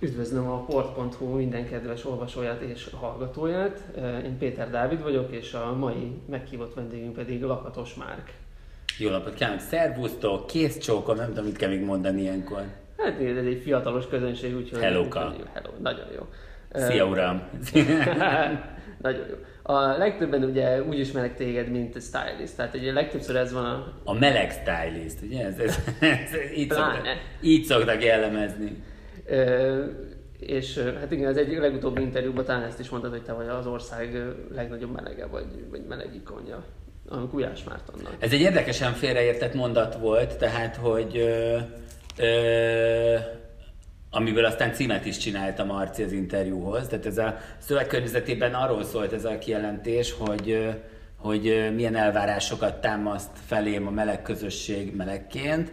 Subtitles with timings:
[0.00, 3.80] Üdvözlöm a port.hu minden kedves olvasóját és hallgatóját.
[4.24, 8.32] Én Péter Dávid vagyok, és a mai meghívott vendégünk pedig Lakatos Márk.
[8.98, 12.62] Jó napot kívánok, szervusztok, kész csókom, nem tudom, mit kell még mondani ilyenkor.
[12.96, 14.80] Hát ez egy fiatalos közönség, úgyhogy...
[14.80, 15.34] Hello-ka.
[15.52, 16.26] Hello, nagyon jó.
[16.72, 17.42] Szia, uram!
[19.02, 19.34] nagyon jó.
[19.62, 23.92] A legtöbben ugye úgy ismerek téged, mint stylist, tehát ugye legtöbbször ez van a...
[24.04, 25.44] A meleg stylist, ugye?
[25.44, 27.06] Ez, ez, ez, így, szoktak,
[27.40, 28.82] így szoktak jellemezni.
[30.38, 33.66] És hát igen, az egyik legutóbbi interjúban talán ezt is mondtad, hogy te vagy az
[33.66, 34.22] ország
[34.54, 36.64] legnagyobb melege, vagy, vagy meleg ikonja
[37.08, 38.16] a Gulyás Mártonnak.
[38.18, 41.58] Ez egy érdekesen félreértett mondat volt, tehát, hogy ö,
[42.18, 43.16] ö,
[44.10, 46.88] amiből aztán címet is csinálta Marci az interjúhoz.
[46.88, 50.74] Tehát ez a szövegkörnyezetében arról szólt ez a kijelentés, hogy,
[51.16, 55.72] hogy milyen elvárásokat támaszt felém a meleg közösség melegként,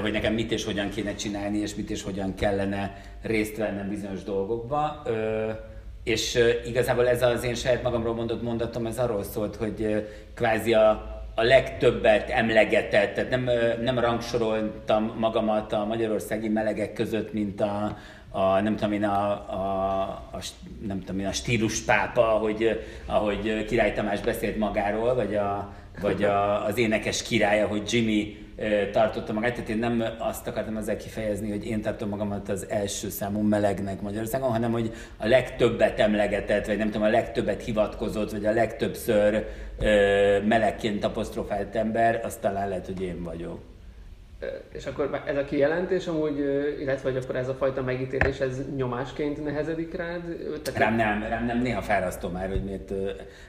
[0.00, 4.22] hogy nekem mit és hogyan kéne csinálni, és mit és hogyan kellene részt vennem bizonyos
[4.22, 5.02] dolgokba.
[6.04, 10.88] És igazából ez az én saját magamról mondott mondatom, ez arról szólt, hogy kvázi a,
[11.34, 13.48] a legtöbbet emlegetett, tehát nem,
[13.82, 17.96] nem rangsoroltam magamat a magyarországi melegek között, mint a,
[18.30, 20.38] a nem tudom én, a, a, a,
[20.86, 26.64] nem tudom én, a stíluspápa, ahogy, ahogy Király Tamás beszélt magáról, vagy, a, vagy a,
[26.64, 28.36] az énekes királya, hogy Jimmy
[28.92, 33.08] tartotta magát, tehát én nem azt akartam ezzel kifejezni, hogy én tartom magamat az első
[33.08, 38.46] számú melegnek Magyarországon, hanem hogy a legtöbbet emlegetett, vagy nem tudom, a legtöbbet hivatkozott, vagy
[38.46, 39.46] a legtöbbször
[39.78, 43.58] ö, melegként apostrofált ember, az talán lehet, hogy én vagyok.
[44.72, 46.38] És akkor ez a kijelentés amúgy,
[46.80, 50.22] illetve hogy akkor ez a fajta megítélés, ez nyomásként nehezedik rád?
[50.62, 52.92] Tehát rám nem, rám nem, néha fárasztó már, hogy miért,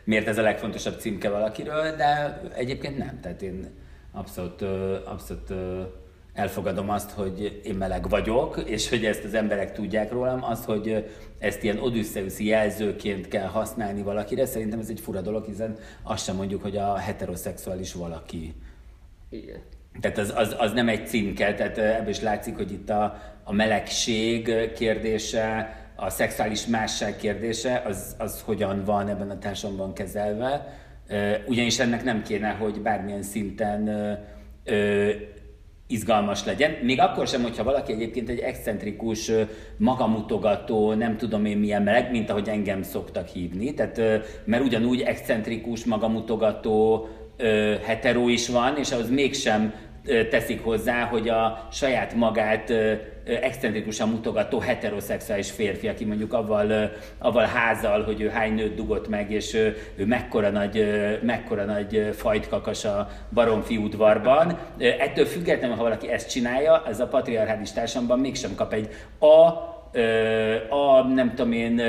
[0.04, 3.20] miért ez a legfontosabb címke valakiről, de egyébként nem.
[3.22, 3.68] Tehát én
[4.12, 4.62] abszolút,
[5.06, 5.54] abszolút
[6.34, 11.12] elfogadom azt, hogy én meleg vagyok, és hogy ezt az emberek tudják rólam, az, hogy
[11.40, 16.36] ezt ilyen odüsszeuszi jelzőként kell használni valakire, szerintem ez egy fura dolog, hiszen azt sem
[16.36, 18.54] mondjuk, hogy a heteroszexuális valaki.
[19.30, 19.60] Igen.
[20.02, 23.54] Tehát az, az, az nem egy címke, tehát ebből is látszik, hogy itt a, a
[23.54, 30.84] melegség kérdése, a szexuális másság kérdése, az, az hogyan van ebben a társadalomban kezelve
[31.46, 33.90] ugyanis ennek nem kéne, hogy bármilyen szinten
[35.88, 36.72] izgalmas legyen.
[36.84, 39.32] Még akkor sem, hogyha valaki egyébként egy excentrikus,
[39.78, 43.74] magamutogató, nem tudom én milyen meleg, mint ahogy engem szoktak hívni.
[43.74, 44.02] Tehát,
[44.46, 47.08] mert ugyanúgy excentrikus, magamutogató,
[47.84, 49.74] hetero is van, és ahhoz mégsem
[50.30, 52.74] teszik hozzá, hogy a saját magát
[53.26, 59.32] excentrikusan mutogató heteroszexuális férfi, aki mondjuk avval, avval házal, hogy ő hány nőt dugott meg,
[59.32, 60.86] és ő, ő mekkora nagy,
[61.22, 64.58] mekkora nagy fajtkakas a baromfi udvarban.
[64.78, 68.90] Ettől függetlenül, ha valaki ezt csinálja, ez a patriarchális társadalomban mégsem kap egy
[69.20, 69.74] A
[70.70, 71.82] a nem tudom én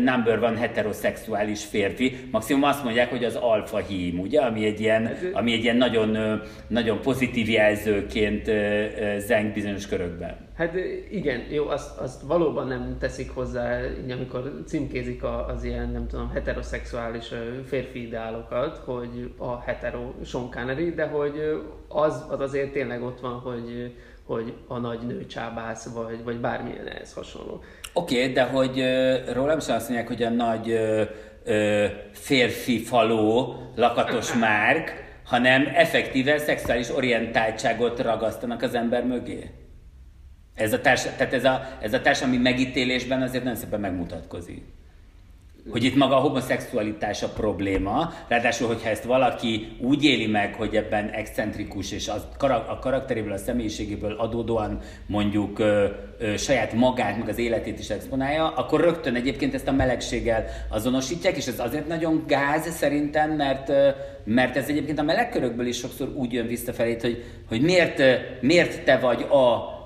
[0.00, 5.16] number van heteroszexuális férfi, maximum azt mondják, hogy az alfa hím, ugye, ami egy ilyen,
[5.32, 8.50] ami egy ilyen nagyon, nagyon pozitív jelzőként
[9.18, 10.50] zeng bizonyos körökben.
[10.56, 10.74] Hát
[11.10, 15.22] igen, jó, azt, azt valóban nem teszik hozzá, amikor címkézik
[15.54, 17.32] az ilyen, nem tudom, heteroszexuális
[17.66, 23.32] férfi ideálokat, hogy a hetero Sean Connery, de hogy az, az azért tényleg ott van,
[23.32, 23.94] hogy
[24.26, 27.62] hogy a nagy nő csábász, vagy, vagy bármilyen ehhez hasonló.
[27.92, 31.02] Oké, okay, de hogy uh, rólam sem azt mondják, hogy a nagy uh,
[31.46, 39.50] uh, férfi faló, lakatos márk, hanem effektíven szexuális orientáltságot ragasztanak az ember mögé.
[40.54, 44.64] Ez a, társ, tehát ez a, ez a társadalmi megítélésben azért nagyon szépen megmutatkozik
[45.70, 50.76] hogy itt maga a homoszexualitás a probléma, ráadásul, hogyha ezt valaki úgy éli meg, hogy
[50.76, 52.26] ebben excentrikus, és az,
[52.68, 55.86] a karakteréből, a személyiségéből adódóan mondjuk ö,
[56.18, 61.36] ö, saját magát, meg az életét is exponálja, akkor rögtön egyébként ezt a melegséggel azonosítják,
[61.36, 63.88] és ez azért nagyon gáz szerintem, mert, ö,
[64.24, 68.02] mert ez egyébként a melegkörökből is sokszor úgy jön visszafelé, hogy, hogy miért,
[68.40, 69.80] miért te vagy a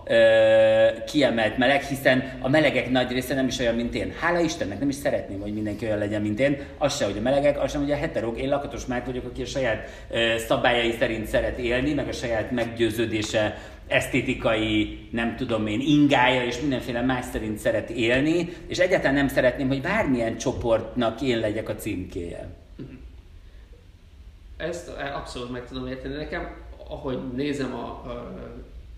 [1.07, 4.13] kiemelt meleg, hiszen a melegek nagy része nem is olyan, mint én.
[4.21, 6.59] Hála Istennek, nem is szeretném, hogy mindenki olyan legyen, mint én.
[6.79, 8.39] Az se, hogy a melegek, az sem, hogy a heterog.
[8.39, 9.89] Én lakatos már vagyok, aki a saját
[10.37, 17.01] szabályai szerint szeret élni, meg a saját meggyőződése esztétikai, nem tudom én, ingája és mindenféle
[17.01, 22.49] más szerint szeret élni, és egyáltalán nem szeretném, hogy bármilyen csoportnak én legyek a címkéje.
[24.57, 26.15] Ezt abszolút meg tudom érteni.
[26.15, 26.57] Nekem,
[26.89, 28.35] ahogy nézem a, a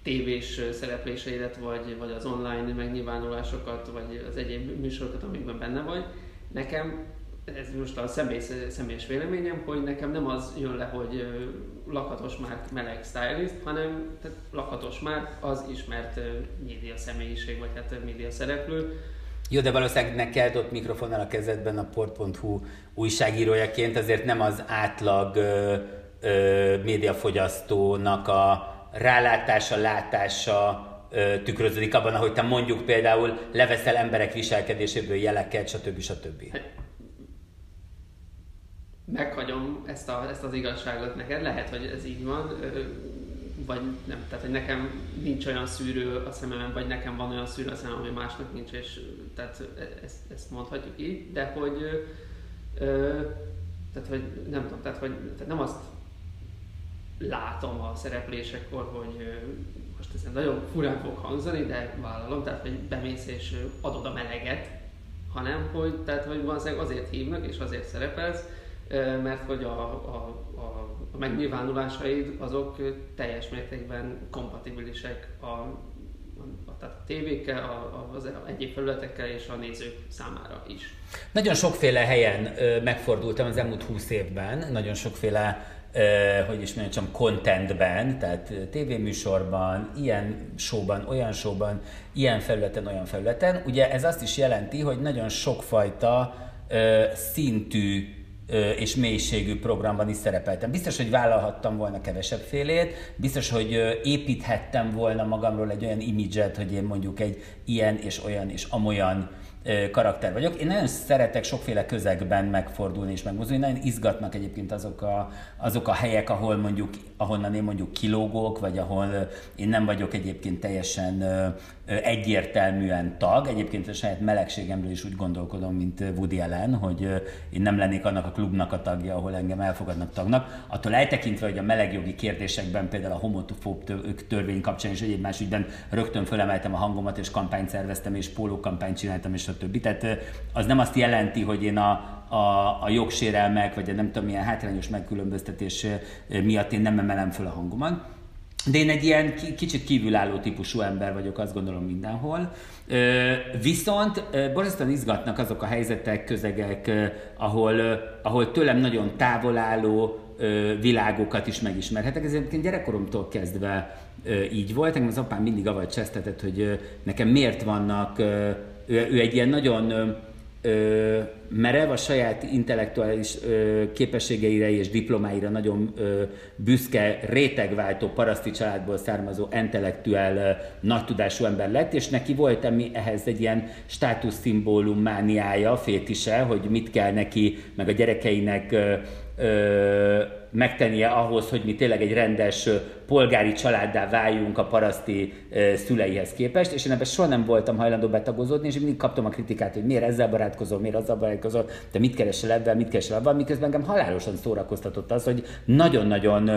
[0.08, 6.05] tévés szerepléseidet, vagy, vagy az online megnyilvánulásokat, vagy az egyéb műsorokat, amikben benne vagy.
[6.52, 7.06] Nekem
[7.44, 11.26] ez most a személyes, személyes véleményem, hogy nekem nem az jön le, hogy
[11.90, 16.20] lakatos már meleg stylist, hanem tehát lakatos már az ismert
[16.64, 19.00] média személyiség, vagy hát média szereplő.
[19.50, 22.60] Jó, de valószínűleg neked ott mikrofonnal a kezedben a port.hu
[22.94, 25.76] újságírójaként azért nem az átlag ö,
[26.20, 35.17] ö, médiafogyasztónak a rálátása, látása ö, tükröződik abban, ahogy te mondjuk például leveszel emberek viselkedéséből
[35.17, 36.00] jeleket, stb.
[36.00, 36.50] stb.
[36.53, 36.73] Hát,
[39.05, 42.61] meghagyom ezt, a, ezt az igazságot neked, lehet, hogy ez így van,
[43.67, 47.71] vagy nem, tehát hogy nekem nincs olyan szűrő a szememben, vagy nekem van olyan szűrő
[47.71, 49.01] a szememben, ami másnak nincs, és
[49.35, 49.62] tehát
[50.05, 52.06] ezt, ezt mondhatjuk így, de hogy
[53.93, 55.77] tehát hogy nem tudom, tehát hogy tehát nem azt
[57.19, 59.29] látom a szereplésekkor, hogy
[59.97, 64.69] most ez nagyon furán fog hangzani, de vállalom, tehát hogy bemész és adod a meleget,
[65.35, 68.44] hanem hogy, tehát, hogy valószínűleg azért hívnak és azért szerepelsz,
[69.23, 72.76] mert hogy a, a, a, a megnyilvánulásaid azok
[73.17, 79.97] teljes mértékben kompatibilisek a, a, tehát a tévékkel, a, az egyéb felületekkel és a nézők
[80.09, 80.94] számára is.
[81.32, 85.78] Nagyon sokféle helyen megfordultam az elmúlt húsz évben, nagyon sokféle
[86.46, 91.81] hogy is mondjam, contentben, tehát tévéműsorban, ilyen showban, olyan showban,
[92.12, 93.62] ilyen felületen, olyan felületen.
[93.67, 96.35] Ugye ez azt is jelenti, hogy nagyon sokfajta
[97.32, 98.12] szintű
[98.76, 100.70] és mélységű programban is szerepeltem.
[100.70, 106.73] Biztos, hogy vállalhattam volna kevesebb félét, biztos, hogy építhettem volna magamról egy olyan imidzset, hogy
[106.73, 109.31] én mondjuk egy ilyen és olyan és amolyan
[109.91, 110.55] karakter vagyok.
[110.55, 113.62] Én nagyon szeretek sokféle közegben megfordulni és megmozdulni.
[113.67, 118.79] Nagyon izgatnak egyébként azok a, azok a helyek, ahol mondjuk, ahonnan én mondjuk kilógok, vagy
[118.79, 121.25] ahol én nem vagyok egyébként teljesen
[121.88, 123.46] egyértelműen tag.
[123.46, 127.00] Egyébként a saját melegségemről is úgy gondolkodom, mint Woody Allen, hogy
[127.50, 130.64] én nem lennék annak a klubnak a tagja, ahol engem elfogadnak tagnak.
[130.67, 133.85] Attól eltekintve, hogy a melegjogi kérdésekben, például a homofób
[134.29, 138.99] törvény kapcsán és egyéb más ügyben rögtön fölemeltem a hangomat, és kampányt szerveztem, és pólókampányt
[138.99, 139.81] csináltam, és a többi.
[139.81, 140.06] Tehát
[140.52, 141.91] az nem azt jelenti, hogy én a,
[142.29, 145.87] a, a jogsérelmek, vagy a nem tudom milyen hátrányos megkülönböztetés
[146.43, 148.17] miatt én nem emelem föl a hangomat
[148.66, 152.52] de én egy ilyen kicsit kívülálló típusú ember vagyok, azt gondolom mindenhol.
[153.62, 154.25] Viszont
[154.55, 156.90] borzasztóan izgatnak azok a helyzetek, közegek,
[157.37, 157.81] ahol,
[158.22, 160.19] ahol tőlem nagyon távol álló
[160.81, 162.25] világokat is megismerhetek.
[162.25, 164.00] Ez egyébként gyerekkoromtól kezdve
[164.52, 164.94] így volt.
[164.94, 168.56] Engem az apám mindig avval csesztetett, hogy nekem miért vannak, ő,
[168.87, 170.16] ő egy ilyen nagyon
[170.62, 176.22] ö, merev, a saját intellektuális ö, képességeire és diplomáira nagyon ö,
[176.56, 183.22] büszke, rétegváltó paraszti családból származó intellektuál nagy tudású ember lett, és neki volt emi, ehhez
[183.25, 188.94] egy ilyen státuszszimbólum mániája, fétise, hogy mit kell neki, meg a gyerekeinek ö,
[189.38, 192.69] ö, megtennie ahhoz, hogy mi tényleg egy rendes
[193.06, 198.08] polgári családdá váljunk a paraszti ö, szüleihez képest, és én ebben soha nem voltam hajlandó
[198.08, 202.14] betagozódni, és mindig kaptam a kritikát, hogy miért ezzel barátkozol, miért azzal barátkozol, te mit
[202.14, 206.49] keresel ebben, mit keresel abban, miközben engem halálosan szórakoztatott az, hogy nagyon-nagyon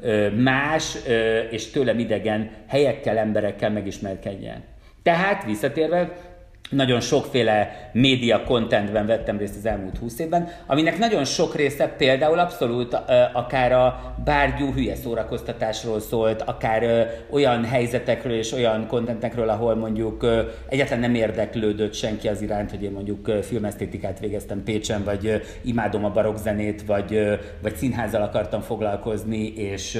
[0.00, 4.64] ö, más ö, és tőlem idegen helyekkel, emberekkel megismerkedjen.
[5.02, 6.29] Tehát visszatérve,
[6.70, 12.38] nagyon sokféle média contentben vettem részt az elmúlt húsz évben, aminek nagyon sok része például
[12.38, 12.98] abszolút
[13.32, 20.26] akár a bárgyú hülye szórakoztatásról szólt, akár olyan helyzetekről és olyan kontentekről, ahol mondjuk
[20.68, 26.10] egyáltalán nem érdeklődött senki az iránt, hogy én mondjuk filmesztétikát végeztem Pécsen, vagy imádom a
[26.10, 29.98] barokzenét, vagy, vagy színházzal akartam foglalkozni, és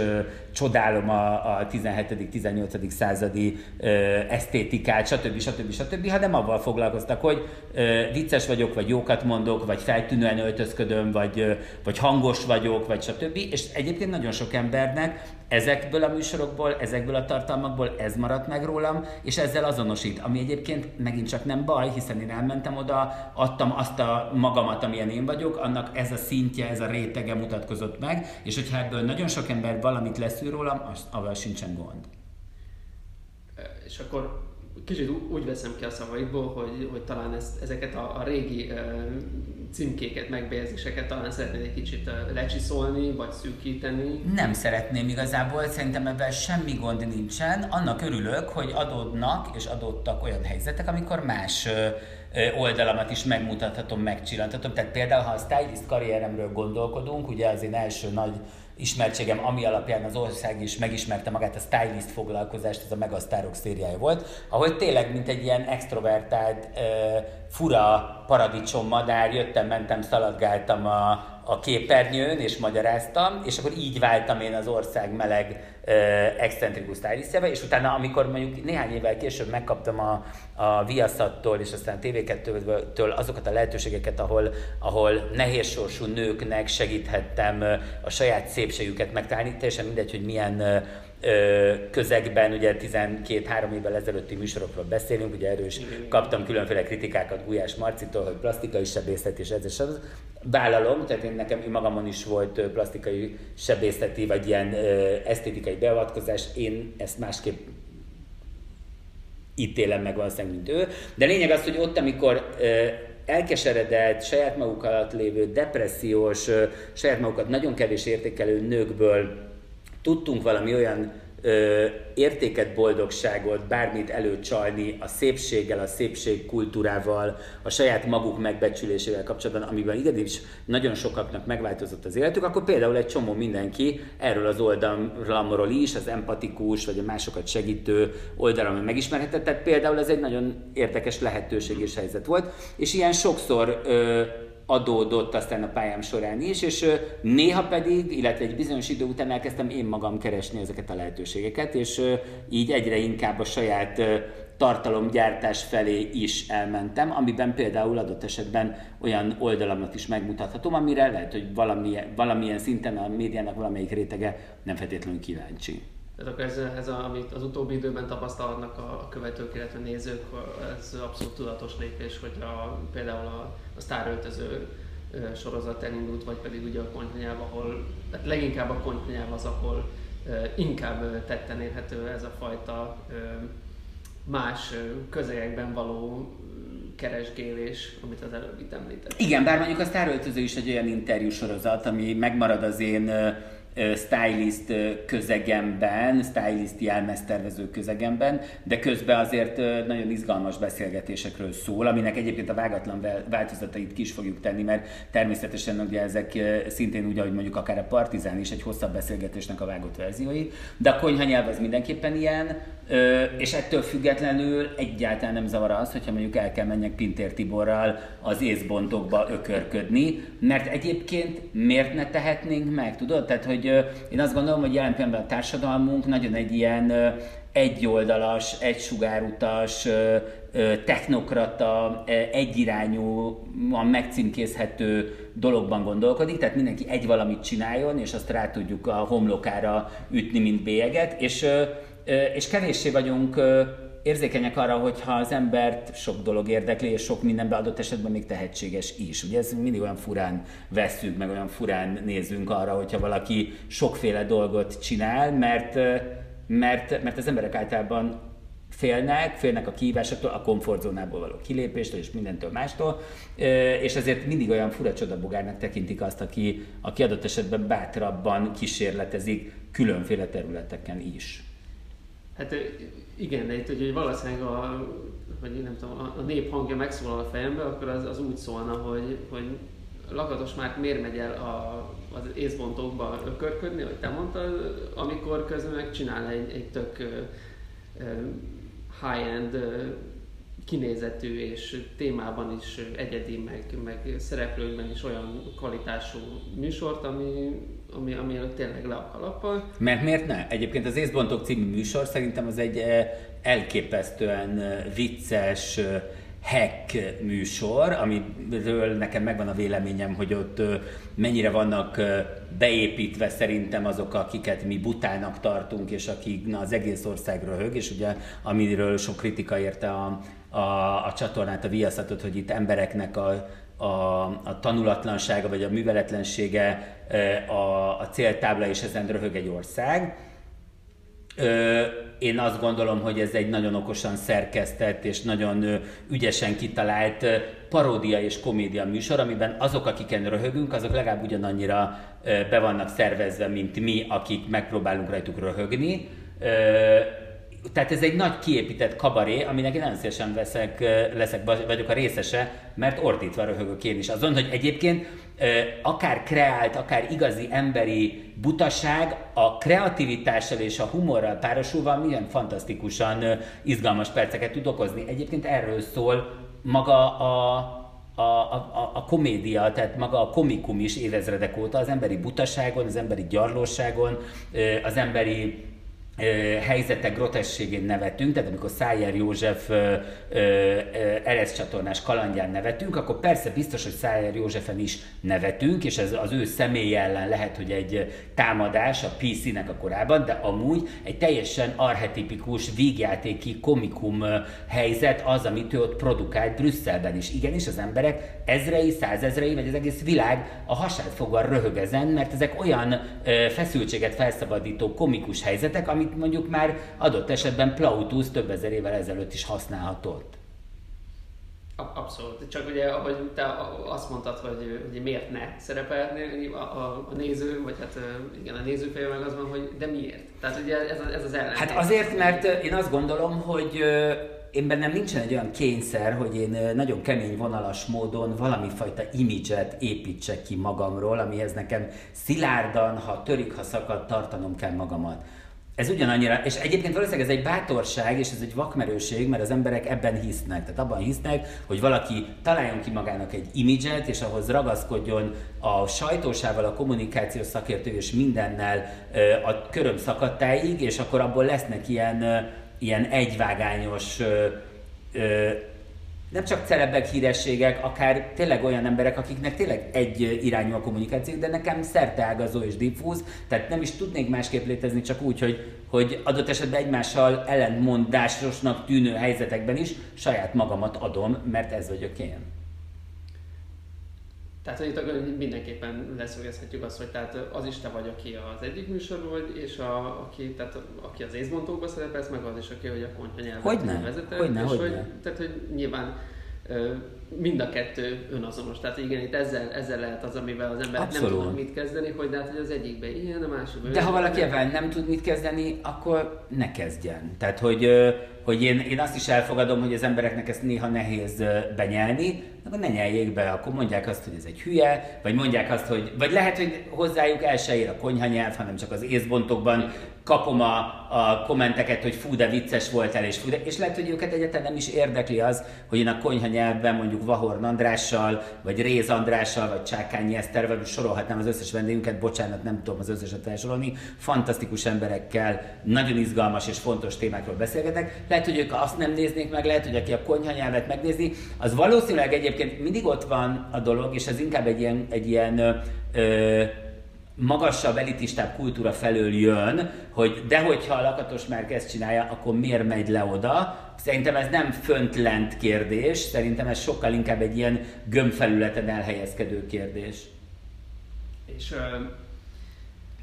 [0.52, 2.88] csodálom a, a 17.-18.
[2.90, 3.88] századi ö,
[4.28, 5.40] esztétikát, stb.
[5.40, 5.72] stb.
[5.72, 11.40] stb., hanem avval foglalkoztak, hogy ö, vicces vagyok, vagy jókat mondok, vagy feltűnően öltözködöm, vagy,
[11.40, 11.52] ö,
[11.84, 13.36] vagy hangos vagyok, vagy stb.
[13.50, 19.04] És egyébként nagyon sok embernek ezekből a műsorokból, ezekből a tartalmakból ez maradt meg rólam,
[19.22, 23.98] és ezzel azonosít, ami egyébként megint csak nem baj, hiszen én elmentem oda, adtam azt
[23.98, 28.54] a magamat, amilyen én vagyok, annak ez a szintje, ez a rétege mutatkozott meg, és
[28.54, 32.04] hogyha ebből nagyon sok ember valamit leszűr rólam, az, avval sincsen gond.
[33.84, 34.48] És akkor
[34.84, 38.78] kicsit úgy veszem ki a szavaidból, hogy, hogy talán ezt, ezeket a, a régi uh,
[39.72, 44.22] címkéket, megbélyezéseket talán szeretnéd egy kicsit lecsiszolni, vagy szűkíteni?
[44.34, 47.62] Nem szeretném igazából, szerintem ebben semmi gond nincsen.
[47.62, 51.68] Annak örülök, hogy adódnak és adódtak olyan helyzetek, amikor más
[52.58, 54.72] oldalamat is megmutathatom, megcsillanthatom.
[54.72, 58.34] Tehát például, ha a stylist karrieremről gondolkodunk, ugye az én első nagy
[58.80, 63.98] ismertségem, ami alapján az ország is megismerte magát, a stylist foglalkozást, ez a Megasztárok szériája
[63.98, 66.68] volt, ahol tényleg, mint egy ilyen extrovertált,
[67.50, 71.10] fura paradicsom madár, jöttem, mentem, szaladgáltam a,
[71.44, 75.78] a képernyőn, és magyaráztam, és akkor így váltam én az ország meleg
[76.38, 81.96] excentrikus stylistjába, és utána, amikor mondjuk néhány évvel később megkaptam a, a Viaszattól és aztán
[81.96, 87.64] a TV2-től azokat a lehetőségeket, ahol, ahol nehézsorsú nőknek segíthettem
[88.02, 90.84] a saját szépségüket megtalálni, teljesen mindegy, hogy milyen
[91.90, 98.24] közegben, ugye 12-3 évvel ezelőtti műsorokról beszélünk, ugye erről is kaptam különféle kritikákat Gulyás Marcitól,
[98.24, 100.00] hogy plastikai sebészet és ez és az.
[100.42, 104.74] Vállalom, tehát én nekem magamon is volt plastikai sebészeti, vagy ilyen
[105.26, 107.58] esztétikai beavatkozás, én ezt másképp
[109.54, 110.88] ítélem meg valószínűleg, mint ő.
[111.14, 112.50] De lényeg az, hogy ott, amikor
[113.26, 116.48] elkeseredett, saját maguk alatt lévő, depressziós,
[116.92, 119.48] saját magukat nagyon kevés értékelő nőkből
[120.02, 128.06] tudtunk valami olyan ö, értéket, boldogságot, bármit előcsalni a szépséggel, a szépség kultúrával, a saját
[128.06, 134.00] maguk megbecsülésével kapcsolatban, amiben igenis nagyon sokaknak megváltozott az életük, akkor például egy csomó mindenki
[134.18, 139.44] erről az oldalról is, az empatikus, vagy a másokat segítő oldalon megismerhetett.
[139.44, 144.22] Tehát például ez egy nagyon érdekes lehetőség és helyzet volt, és ilyen sokszor ö,
[144.70, 146.86] adódott aztán a pályám során is, és
[147.22, 152.02] néha pedig, illetve egy bizonyos idő után elkezdtem én magam keresni ezeket a lehetőségeket, és
[152.50, 154.00] így egyre inkább a saját
[154.56, 161.54] tartalomgyártás felé is elmentem, amiben például adott esetben olyan oldalamat is megmutathatom, amire lehet, hogy
[161.54, 165.82] valamilyen, valamilyen szinten a médiának valamelyik rétege nem feltétlenül kíváncsi.
[166.20, 170.22] Tehát akkor ez, ez a, amit az utóbbi időben tapasztalnak a követők, illetve nézők,
[170.78, 174.66] ez abszolút tudatos lépés, hogy a, például a, a sztáröltöző
[175.36, 179.88] sorozat elindult, vagy pedig ugye a konyhanyelv, ahol, tehát leginkább a konyhanyelv az, ahol
[180.54, 182.96] inkább tetten érhető ez a fajta
[184.24, 184.74] más
[185.10, 186.34] közegekben való
[186.96, 189.20] keresgélés, amit az előbb itt említett.
[189.20, 193.10] Igen, bár mondjuk a sztáröltöző is egy olyan interjú sorozat, ami megmarad az én
[193.74, 194.72] stylist
[195.06, 203.06] közegemben, stylist jelmeztervező közegemben, de közben azért nagyon izgalmas beszélgetésekről szól, aminek egyébként a vágatlan
[203.30, 207.86] változatait ki is fogjuk tenni, mert természetesen ugye ezek szintén úgy, ahogy mondjuk akár a
[207.88, 210.46] Partizán is egy hosszabb beszélgetésnek a vágott verziói,
[210.76, 212.58] de a konyhanyelv az mindenképpen ilyen,
[213.38, 218.42] és ettől függetlenül egyáltalán nem zavar az, hogyha mondjuk el kell menjek Pintér Tiborral az
[218.42, 223.26] észbontokba ökörködni, mert egyébként miért ne tehetnénk meg, tudod?
[223.26, 223.59] Tehát, hogy
[224.10, 227.16] én azt gondolom, hogy jelen pillanatban a társadalmunk nagyon egy ilyen
[227.52, 229.88] egyoldalas, egysugárútas,
[230.84, 238.92] technokrata, egyirányúan megcímkézhető dologban gondolkodik, tehát mindenki egy valamit csináljon, és azt rá tudjuk a
[238.94, 241.46] homlokára ütni, mint bélyeget, és,
[242.34, 243.40] és kevéssé vagyunk
[244.02, 248.26] érzékenyek arra, hogy ha az embert sok dolog érdekli, és sok mindenbe adott esetben még
[248.26, 249.22] tehetséges is.
[249.22, 254.82] Ugye ez mindig olyan furán veszünk, meg olyan furán nézünk arra, hogyha valaki sokféle dolgot
[254.82, 255.74] csinál, mert,
[256.46, 258.28] mert, mert az emberek általában
[258.70, 263.00] félnek, félnek a kihívásoktól, a komfortzónából való kilépéstől és mindentől mástól,
[263.82, 270.26] és ezért mindig olyan fura csodabogárnak tekintik azt, aki, aki adott esetben bátrabban kísérletezik különféle
[270.26, 271.42] területeken is.
[272.36, 272.54] Hát
[273.20, 274.86] igen, de itt hogy valószínűleg a,
[275.40, 279.16] hogy nem tudom, a, nép hangja megszólal a fejembe, akkor az, az úgy szólna, hogy,
[279.28, 279.44] hogy
[280.10, 285.90] Lakatos már miért megy el a, az észbontókba ökörködni, hogy te mondtad, amikor közben meg
[285.90, 286.96] csinál egy, egy tök
[289.00, 289.56] high-end
[290.64, 296.18] kinézetű és témában is egyedi, meg, meg szereplőkben is olyan kvalitású
[296.54, 297.60] műsort, ami,
[297.96, 299.64] ami, ami tényleg le a kalappal.
[299.78, 300.48] Mert miért ne?
[300.48, 303.10] Egyébként az Észbontok című műsor szerintem az egy eh,
[303.42, 306.02] elképesztően eh, vicces, eh,
[306.42, 310.62] hack műsor, amiről nekem megvan a véleményem, hogy ott
[311.14, 312.00] mennyire vannak
[312.58, 317.90] beépítve szerintem azok, akiket mi butának tartunk, és akik na, az egész ország röhög, és
[317.90, 320.60] ugye amiről sok kritika érte a, a,
[321.06, 323.48] a csatornát, a viaszatot, hogy itt embereknek a,
[323.80, 326.96] a, a tanulatlansága vagy a műveletlensége
[327.46, 330.16] a, a céltábla, és ezen röhög egy ország.
[332.18, 337.26] Én azt gondolom, hogy ez egy nagyon okosan szerkesztett és nagyon ügyesen kitalált
[337.68, 343.80] paródia és komédia műsor, amiben azok, akiken röhögünk, azok legalább ugyanannyira be vannak szervezve, mint
[343.80, 346.08] mi, akik megpróbálunk rajtuk röhögni
[347.72, 350.80] tehát ez egy nagy kiépített kabaré, aminek én nagyon szívesen veszek,
[351.14, 354.08] leszek, vagyok a részese, mert ordítva röhögök én is.
[354.08, 355.06] Azon, hogy egyébként
[355.82, 363.24] akár kreált, akár igazi emberi butaság a kreativitással és a humorral párosulva milyen fantasztikusan
[363.62, 365.04] izgalmas perceket tud okozni.
[365.08, 367.56] Egyébként erről szól maga a,
[368.14, 372.96] a, a, a komédia, tehát maga a komikum is évezredek óta az emberi butaságon, az
[372.96, 374.18] emberi gyarlóságon,
[374.84, 375.64] az emberi
[376.66, 379.70] helyzetek grotességén nevetünk, tehát amikor Szájer József
[381.24, 386.32] Eresz csatornás kalandján nevetünk, akkor persze biztos, hogy Szájer Józsefen is nevetünk, és ez az
[386.32, 391.72] ő személy ellen lehet, hogy egy támadás a PC-nek a korában, de amúgy egy teljesen
[391.76, 394.24] arhetipikus vígjátéki komikum
[394.68, 397.32] helyzet az, amit ő ott produkált Brüsszelben is.
[397.32, 402.60] Igenis, az emberek ezrei, százezrei, vagy az egész világ a hasát fogva röhög mert ezek
[402.60, 403.00] olyan
[403.50, 409.32] feszültséget felszabadító komikus helyzetek, amit amit mondjuk már adott esetben Plautus több ezer évvel ezelőtt
[409.32, 410.38] is használhatott.
[411.94, 412.48] Abszolút.
[412.48, 413.44] Csak ugye, ahogy te
[413.86, 417.98] azt mondtad, hogy, hogy miért ne szerepelni a, a, a néző, vagy hát
[418.40, 420.24] igen, a nézőfeje meg az van, hogy de miért?
[420.40, 421.54] Tehát ugye ez, ez az ellen.
[421.54, 423.82] Hát azért, mert én azt gondolom, hogy
[424.50, 429.82] én bennem nincsen egy olyan kényszer, hogy én nagyon kemény vonalas módon valami fajta imidzset
[429.82, 435.24] építsek ki magamról, amihez nekem szilárdan, ha törik, ha szakad, tartanom kell magamat.
[435.80, 439.86] Ez ugyanannyira, és egyébként valószínűleg ez egy bátorság, és ez egy vakmerőség, mert az emberek
[439.86, 440.60] ebben hisznek.
[440.64, 446.64] Tehát abban hisznek, hogy valaki találjon ki magának egy imidzset, és ahhoz ragaszkodjon a sajtósával,
[446.64, 448.92] a kommunikációs szakértő és mindennel
[449.44, 454.18] a köröm szakadtáig, és akkor abból lesznek ilyen, ilyen egyvágányos
[456.30, 461.48] nem csak celebek, hírességek, akár tényleg olyan emberek, akiknek tényleg egy irányú a kommunikáció, de
[461.48, 466.48] nekem szerteágazó és diffúz, tehát nem is tudnék másképp létezni, csak úgy, hogy, hogy adott
[466.48, 472.59] esetben egymással ellentmondásosnak tűnő helyzetekben is saját magamat adom, mert ez vagyok én.
[474.62, 478.88] Tehát, hogy itt mindenképpen leszögezhetjük azt, hogy tehát az is te vagy, aki az egyik
[478.88, 483.02] műsor vagy, és a, aki, tehát, aki az észbontókban szerepelsz, meg az is, aki hogy
[483.02, 484.36] a konyha nyelvet hogyne, vezető.
[484.36, 484.96] Hogyne, és hogyne.
[484.96, 486.18] Hogy, tehát, hogy nyilván
[487.38, 488.80] mind a kettő önazonos.
[488.80, 492.28] Tehát igen, itt ezzel, ezzel lehet az, amivel az ember nem tud mit kezdeni, hogy
[492.28, 495.20] de hát, hogy az egyikben ilyen, a másikban De ha valaki ebben nem tud mit
[495.20, 497.30] kezdeni, akkor ne kezdjen.
[497.38, 497.88] Tehát, hogy,
[498.42, 501.44] hogy én, én azt is elfogadom, hogy az embereknek ezt néha nehéz
[501.76, 505.86] benyelni, akkor ne nyeljék be, akkor mondják azt, hogy ez egy hülye, vagy mondják azt,
[505.86, 509.92] hogy, vagy lehet, hogy hozzájuk el se ér a konyhanyelv, hanem csak az észbontokban
[510.30, 510.76] kapom a,
[511.10, 514.62] a kommenteket, hogy fú, de vicces voltál, és fú, de, és lehet, hogy őket egyáltalán
[514.62, 519.68] nem is érdekli az, hogy én a konyha nyelvben mondjuk Vahorn Andrással, vagy Réz Andrással,
[519.68, 525.60] vagy Csákányi Esztervel, sorolhatnám az összes vendégünket, bocsánat, nem tudom az összeset felsorolni, fantasztikus emberekkel,
[525.84, 528.22] nagyon izgalmas és fontos témákról beszélgetek.
[528.28, 531.74] Lehet, hogy ők azt nem néznék meg, lehet, hogy aki a konyha nyelvet megnézi, az
[531.74, 536.62] valószínűleg egyébként mindig ott van a dolog, és ez inkább egy ilyen, egy ilyen ö,
[537.40, 542.88] magasabb, elitistább kultúra felől jön, hogy de hogyha a Lakatos már ezt csinálja, akkor miért
[542.88, 543.78] megy le oda?
[543.98, 550.16] Szerintem ez nem fönt-lent kérdés, szerintem ez sokkal inkább egy ilyen gömbfelületen elhelyezkedő kérdés.
[551.56, 551.70] És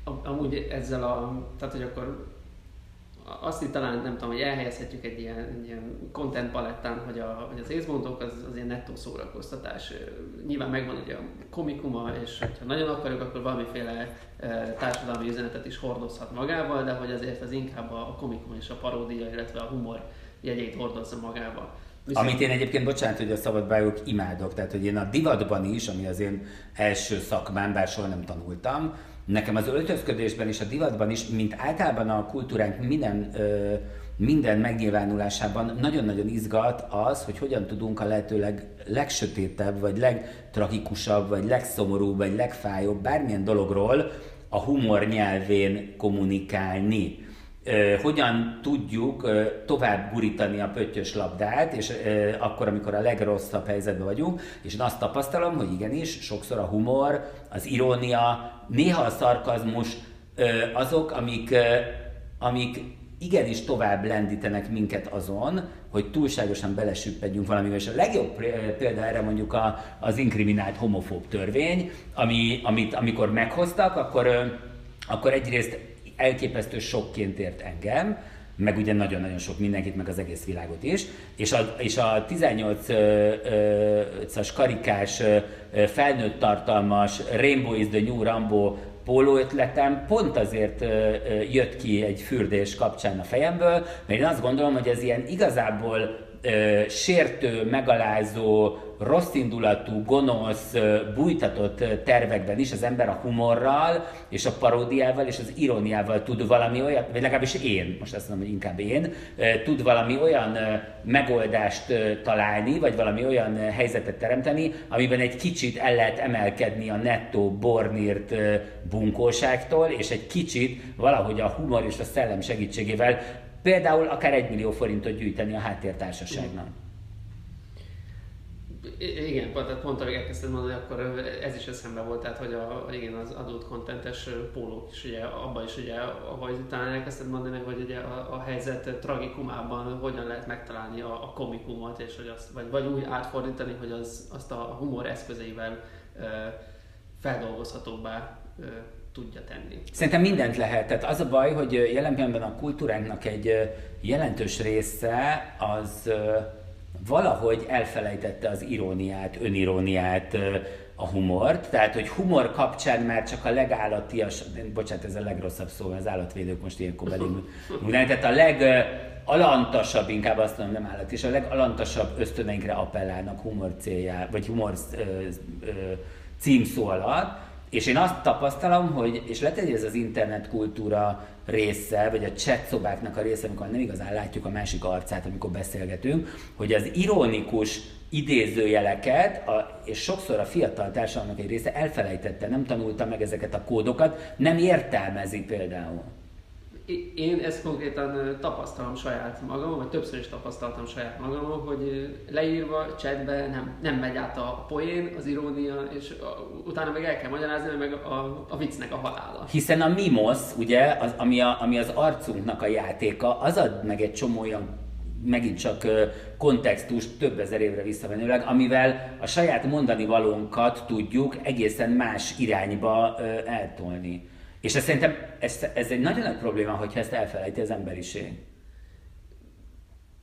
[0.04, 2.28] uh, amúgy ezzel a, tehát hogy akkor
[3.42, 7.48] azt itt talán nem tudom, hogy elhelyezhetjük egy ilyen, egy ilyen content palettán, hogy, a,
[7.52, 9.94] hogy az észbontók az, az ilyen nettó szórakoztatás.
[10.48, 14.18] Nyilván megvan ugye a komikuma, és ha nagyon akarjuk, akkor valamiféle
[14.80, 19.30] társadalmi üzenetet is hordozhat magával, de hogy azért az inkább a komikum és a paródia,
[19.30, 20.04] illetve a humor
[20.42, 21.76] jegyét hordozza magába.
[22.06, 22.28] Viszont...
[22.28, 26.08] Amit én egyébként, bocsánat, hogy a szabadbájók imádok, tehát hogy én a divatban is, ami
[26.08, 28.94] az én első szakmám, bár soha nem tanultam,
[29.28, 33.74] Nekem az öltözködésben és a divatban is, mint általában a kultúránk minden, ö,
[34.18, 42.18] minden megnyilvánulásában nagyon-nagyon izgat az, hogy hogyan tudunk a lehetőleg legsötétebb, vagy legtragikusabb, vagy legszomorúbb,
[42.18, 44.12] vagy legfájóbb bármilyen dologról
[44.50, 47.27] a humor nyelvén kommunikálni
[48.02, 49.30] hogyan tudjuk
[49.66, 51.94] tovább gurítani a pöttyös labdát, és
[52.40, 57.32] akkor, amikor a legrosszabb helyzetben vagyunk, és én azt tapasztalom, hogy igenis, sokszor a humor,
[57.50, 59.88] az irónia, néha a szarkazmus
[60.74, 61.56] azok, amik,
[62.40, 62.80] amik
[63.20, 67.78] igenis tovább lendítenek minket azon, hogy túlságosan belesüppedjünk valamivel.
[67.78, 68.36] És a legjobb
[68.78, 74.28] példa erre mondjuk a, az inkriminált homofób törvény, ami, amit amikor meghoztak, akkor,
[75.08, 75.80] akkor egyrészt
[76.18, 78.18] elképesztő sokként ért engem,
[78.56, 84.50] meg ugye nagyon-nagyon sok mindenkit, meg az egész világot is, és a, és a 18-as
[84.56, 85.22] karikás,
[85.88, 88.76] felnőtt tartalmas Rainbow is the New Rambo
[89.06, 90.86] póló ötletem pont azért
[91.52, 96.26] jött ki egy fürdés kapcsán a fejemből, mert én azt gondolom, hogy ez ilyen igazából
[96.90, 100.76] sértő, megalázó, rosszindulatú, gonosz,
[101.16, 106.82] bújtatott tervekben is az ember a humorral és a paródiával és az iróniával tud valami
[106.82, 109.14] olyan, vagy legalábbis én, most azt mondom, hogy inkább én,
[109.64, 110.58] tud valami olyan
[111.04, 117.52] megoldást találni, vagy valami olyan helyzetet teremteni, amiben egy kicsit el lehet emelkedni a nettó
[117.52, 118.36] bornírt
[118.90, 123.20] bunkóságtól, és egy kicsit valahogy a humor és a szellem segítségével
[123.62, 126.68] például akár egy millió forintot gyűjteni a háttértársaságnak.
[129.00, 131.00] Igen, pont, pont ahogy elkezdted mondani, akkor
[131.42, 135.64] ez is eszembe volt, tehát hogy a, igen, az adott kontentes pólók is, ugye, abban
[135.64, 141.02] is ugye, ahogy talán elkezdted mondani, hogy ugye a, a helyzet tragikumában hogyan lehet megtalálni
[141.02, 145.06] a, a komikumot, és hogy azt, vagy, vagy úgy átfordítani, hogy az, azt a humor
[145.06, 145.84] eszközeivel
[146.20, 146.24] ö,
[147.20, 148.66] feldolgozhatóbbá ö,
[149.14, 149.82] tudja tenni.
[149.92, 150.88] Szerintem mindent lehet.
[150.88, 153.52] Tehát az a baj, hogy jelen pillanatban a kultúránknak egy
[154.02, 156.12] jelentős része az
[157.08, 160.38] valahogy elfelejtette az iróniát, öniróniát,
[161.00, 165.92] a humort, tehát hogy humor kapcsán már csak a legállatias, bocsánat, ez a legrosszabb szó,
[165.92, 167.48] az állatvédők most ilyenkor belém
[167.92, 174.28] tehát a legalantasabb, inkább azt mondom, nem állat, és a legalantasabb ösztöneinkre appellálnak humor céljá,
[174.32, 175.72] vagy humor ö, ö,
[176.40, 182.10] címszó alatt, és én azt tapasztalom, hogy, és lehet, hogy ez az internet kultúra része,
[182.10, 186.36] vagy a chat szobáknak a része, amikor nem igazán látjuk a másik arcát, amikor beszélgetünk,
[186.56, 193.06] hogy az ironikus idézőjeleket, a, és sokszor a fiatal társadalomnak egy része elfelejtette, nem tanulta
[193.06, 196.04] meg ezeket a kódokat, nem értelmezi például
[197.16, 203.48] én ezt konkrétan tapasztalom saját magam, vagy többször is tapasztaltam saját magam, hogy leírva chatbe
[203.48, 206.14] nem, nem megy át a poén, az irónia, és
[206.66, 209.46] utána meg el kell magyarázni, meg a, a viccnek a halála.
[209.52, 214.02] Hiszen a mimos, ugye, az, ami, a, ami az arcunknak a játéka, az ad meg
[214.02, 214.86] egy csomó olyan
[215.24, 215.86] megint csak
[216.38, 224.30] kontextus több ezer évre visszamenőleg, amivel a saját mondani valónkat tudjuk egészen más irányba eltolni.
[224.62, 228.46] És ez szerintem ez, ez egy nagyon nagy probléma, hogyha ezt elfelejti az emberiség.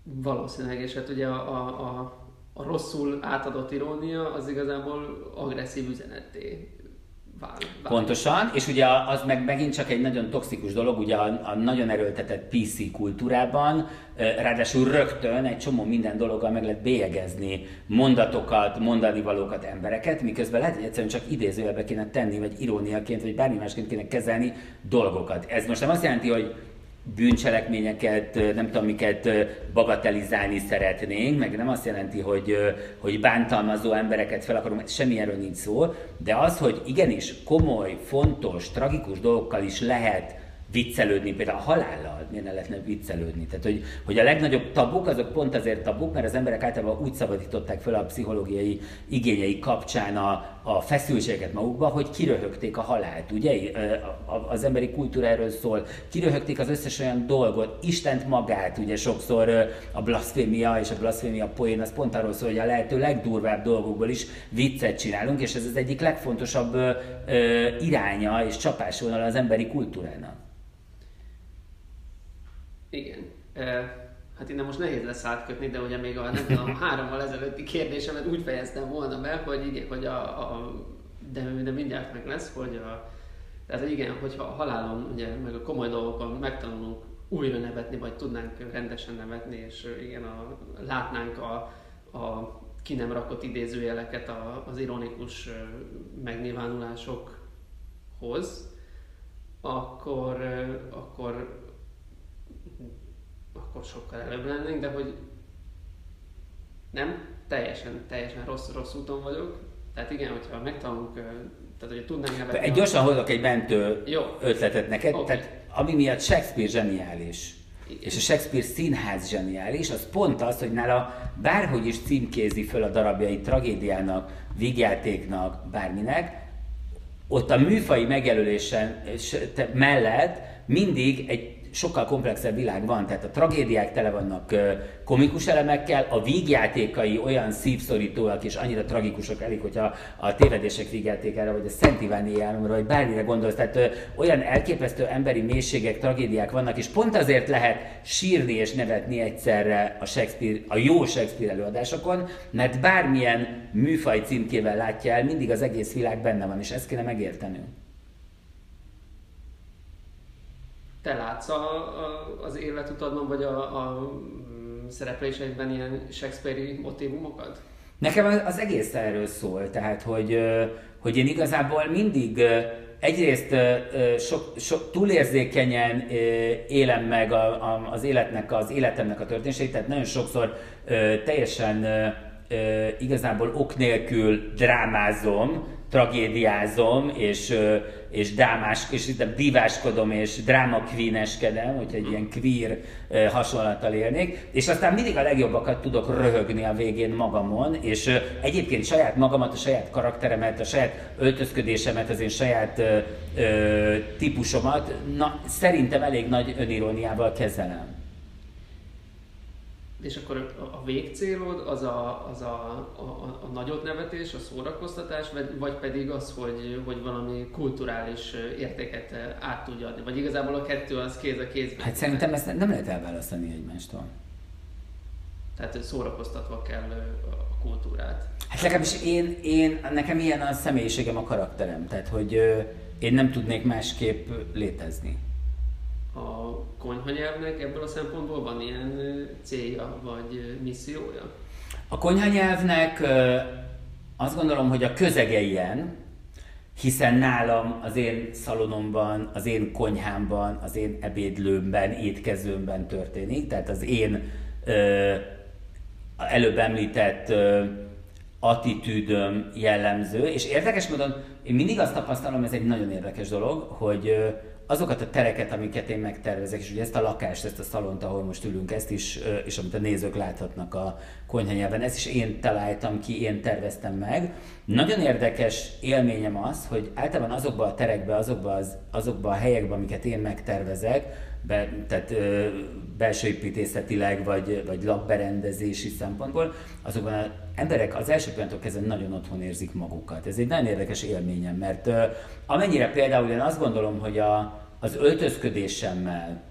[0.02, 6.76] Valószínűleg, és hát ugye a, a, a, a rosszul átadott irónia az igazából agresszív üzenetté
[7.82, 11.90] Pontosan, és ugye az meg megint csak egy nagyon toxikus dolog, ugye a, a nagyon
[11.90, 19.64] erőltetett PC kultúrában, ráadásul rögtön egy csomó minden dologgal meg lehet bélyegezni mondatokat, mondani valókat
[19.64, 24.06] embereket, miközben lehet, hogy egyszerűen csak idézőjelbe kéne tenni, vagy iróniaként, vagy bármi másként kéne
[24.06, 24.52] kezelni
[24.88, 25.44] dolgokat.
[25.48, 26.54] Ez most nem azt jelenti, hogy
[27.14, 29.28] bűncselekményeket, nem tudom miket
[29.72, 32.56] bagatelizálni szeretnénk, meg nem azt jelenti, hogy,
[32.98, 39.20] hogy bántalmazó embereket fel akarunk, semmilyenről nincs szó, de az, hogy igenis komoly, fontos, tragikus
[39.20, 40.43] dolgokkal is lehet
[40.74, 43.46] viccelődni, például a halállal miért ne lehetne viccelődni.
[43.46, 47.14] Tehát, hogy, hogy a legnagyobb tabuk, azok pont azért tabuk, mert az emberek általában úgy
[47.14, 53.70] szabadították fel a pszichológiai igényei kapcsán a, a feszültséget magukba, hogy kiröhögték a halált, ugye?
[54.48, 55.86] Az emberi kultúra erről szól.
[56.08, 61.80] Kiröhögték az összes olyan dolgot, Istent magát, ugye sokszor a blasfémia és a blasfémia poén
[61.80, 65.76] az pont arról szól, hogy a lehető legdurvább dolgokból is viccet csinálunk, és ez az
[65.76, 66.76] egyik legfontosabb
[67.80, 70.43] iránya és csapásvonal az emberi kultúrának.
[72.94, 73.30] Igen.
[74.38, 78.26] Hát innen most nehéz lesz átkötni, de ugye még a, nem tudom, hárommal ezelőtti kérdésemet
[78.26, 80.72] úgy fejeztem volna be, hogy igen, hogy a, a
[81.32, 83.10] de, de mindjárt meg lesz, hogy a,
[83.66, 88.72] tehát igen, hogyha a halálon, ugye, meg a komoly dolgokon megtanulunk újra nevetni, vagy tudnánk
[88.72, 91.54] rendesen nevetni, és igen, a, látnánk a,
[92.18, 95.48] a ki nem rakott idézőjeleket a, az ironikus
[96.24, 98.72] megnyilvánulásokhoz,
[99.60, 100.40] akkor,
[100.90, 101.63] akkor
[103.54, 105.14] akkor sokkal előbb lennénk, de hogy
[106.90, 109.58] nem, teljesen, teljesen rossz, rossz úton vagyok.
[109.94, 112.58] Tehát igen, hogyha megtanulunk, tehát hogy tudnánk nevetni...
[112.58, 114.22] Egy gyorsan hozok egy mentő Jó.
[114.40, 115.24] ötletet neked, okay.
[115.24, 117.54] tehát ami miatt Shakespeare zseniális,
[117.88, 118.02] igen.
[118.02, 122.88] és a Shakespeare színház zseniális, az pont az, hogy nála bárhogy is címkézi föl a
[122.88, 126.42] darabjait tragédiának, vígjátéknak, bárminek,
[127.28, 129.02] ott a műfai megjelölésen
[129.74, 134.54] mellett mindig egy sokkal komplexebb világ van, tehát a tragédiák tele vannak
[135.04, 141.66] komikus elemekkel, a vígjátékai olyan szívszorítóak és annyira tragikusak elég, hogyha a tévedések vígjátékára, vagy
[141.66, 143.78] a Szent Iváni álomra, vagy bármire gondolsz, tehát
[144.16, 150.04] olyan elképesztő emberi mélységek, tragédiák vannak, és pont azért lehet sírni és nevetni egyszerre a,
[150.04, 156.22] Shakespeare, a jó Shakespeare előadásokon, mert bármilyen műfaj címkével látja el, mindig az egész világ
[156.22, 157.66] benne van, és ezt kéne megértenünk.
[161.04, 164.10] Te látsz a, a, az életutadban, vagy a, a
[164.88, 167.60] szerepléseidben ilyen Shakespeare-i motivumokat?
[167.98, 170.38] Nekem az egész erről szól, tehát hogy,
[170.98, 172.42] hogy én igazából mindig
[173.00, 173.54] egyrészt
[174.18, 176.08] sok, sok túlérzékenyen
[176.68, 180.56] élem meg a, a, az életnek, az életemnek a történéseit, tehát nagyon sokszor
[181.24, 181.86] teljesen
[182.98, 187.58] igazából ok nélkül drámázom, tragédiázom, és,
[188.10, 192.78] és dámás, és diváskodom, és dráma queeneskedem, hogy egy ilyen queer
[193.32, 199.16] hasonlattal élnék, és aztán mindig a legjobbakat tudok röhögni a végén magamon, és egyébként saját
[199.16, 202.82] magamat, a saját karakteremet, a saját öltözködésemet, az én saját
[203.36, 208.03] ö, típusomat, na, szerintem elég nagy öniróniával kezelem.
[210.04, 212.54] És akkor a végcélod az a, az a,
[212.96, 213.02] a,
[213.42, 219.64] a nagyot nevetés, a szórakoztatás, vagy, vagy pedig az, hogy, hogy valami kulturális értéket át
[219.64, 220.02] tudja adni?
[220.02, 221.84] Vagy igazából a kettő az kéz a kézben?
[221.84, 224.04] Hát szerintem ezt nem lehet elválasztani egymástól.
[225.56, 226.90] Tehát szórakoztatva kell
[227.30, 228.28] a kultúrát.
[228.48, 232.32] Hát legalábbis én, én, nekem ilyen a személyiségem, a karakterem, tehát hogy
[232.98, 235.18] én nem tudnék másképp létezni
[236.14, 239.00] a konyhanyelvnek ebből a szempontból van ilyen
[239.42, 241.30] célja vagy missziója?
[241.88, 243.02] A konyhanyelvnek
[244.16, 245.96] azt gondolom, hogy a közege ilyen,
[246.80, 253.82] hiszen nálam, az én szalonomban, az én konyhámban, az én ebédlőmben, étkezőmben történik, tehát az
[253.82, 254.30] én
[254.64, 255.14] ö,
[256.16, 257.64] előbb említett ö,
[258.40, 264.08] attitűdöm jellemző, és érdekes módon én mindig azt tapasztalom, ez egy nagyon érdekes dolog, hogy
[264.08, 264.28] ö,
[264.66, 268.22] azokat a tereket, amiket én megtervezek, és ugye ezt a lakást, ezt a szalont, ahol
[268.22, 273.00] most ülünk, ezt is, és amit a nézők láthatnak a konyhanyelven, ezt is én találtam
[273.00, 274.32] ki, én terveztem meg.
[274.64, 280.04] Nagyon érdekes élményem az, hogy általában azokban a terekben, azokban, az, azokban a helyekben, amiket
[280.04, 282.48] én megtervezek, be, tehát ö,
[282.98, 289.42] belső építészetileg, vagy, vagy lakberendezési szempontból, azokban az emberek az első pillanatok kezdve nagyon otthon
[289.42, 290.26] érzik magukat.
[290.26, 292.02] Ez egy nagyon érdekes élményem, mert ö,
[292.46, 296.42] amennyire például én azt gondolom, hogy a, az öltözködésemmel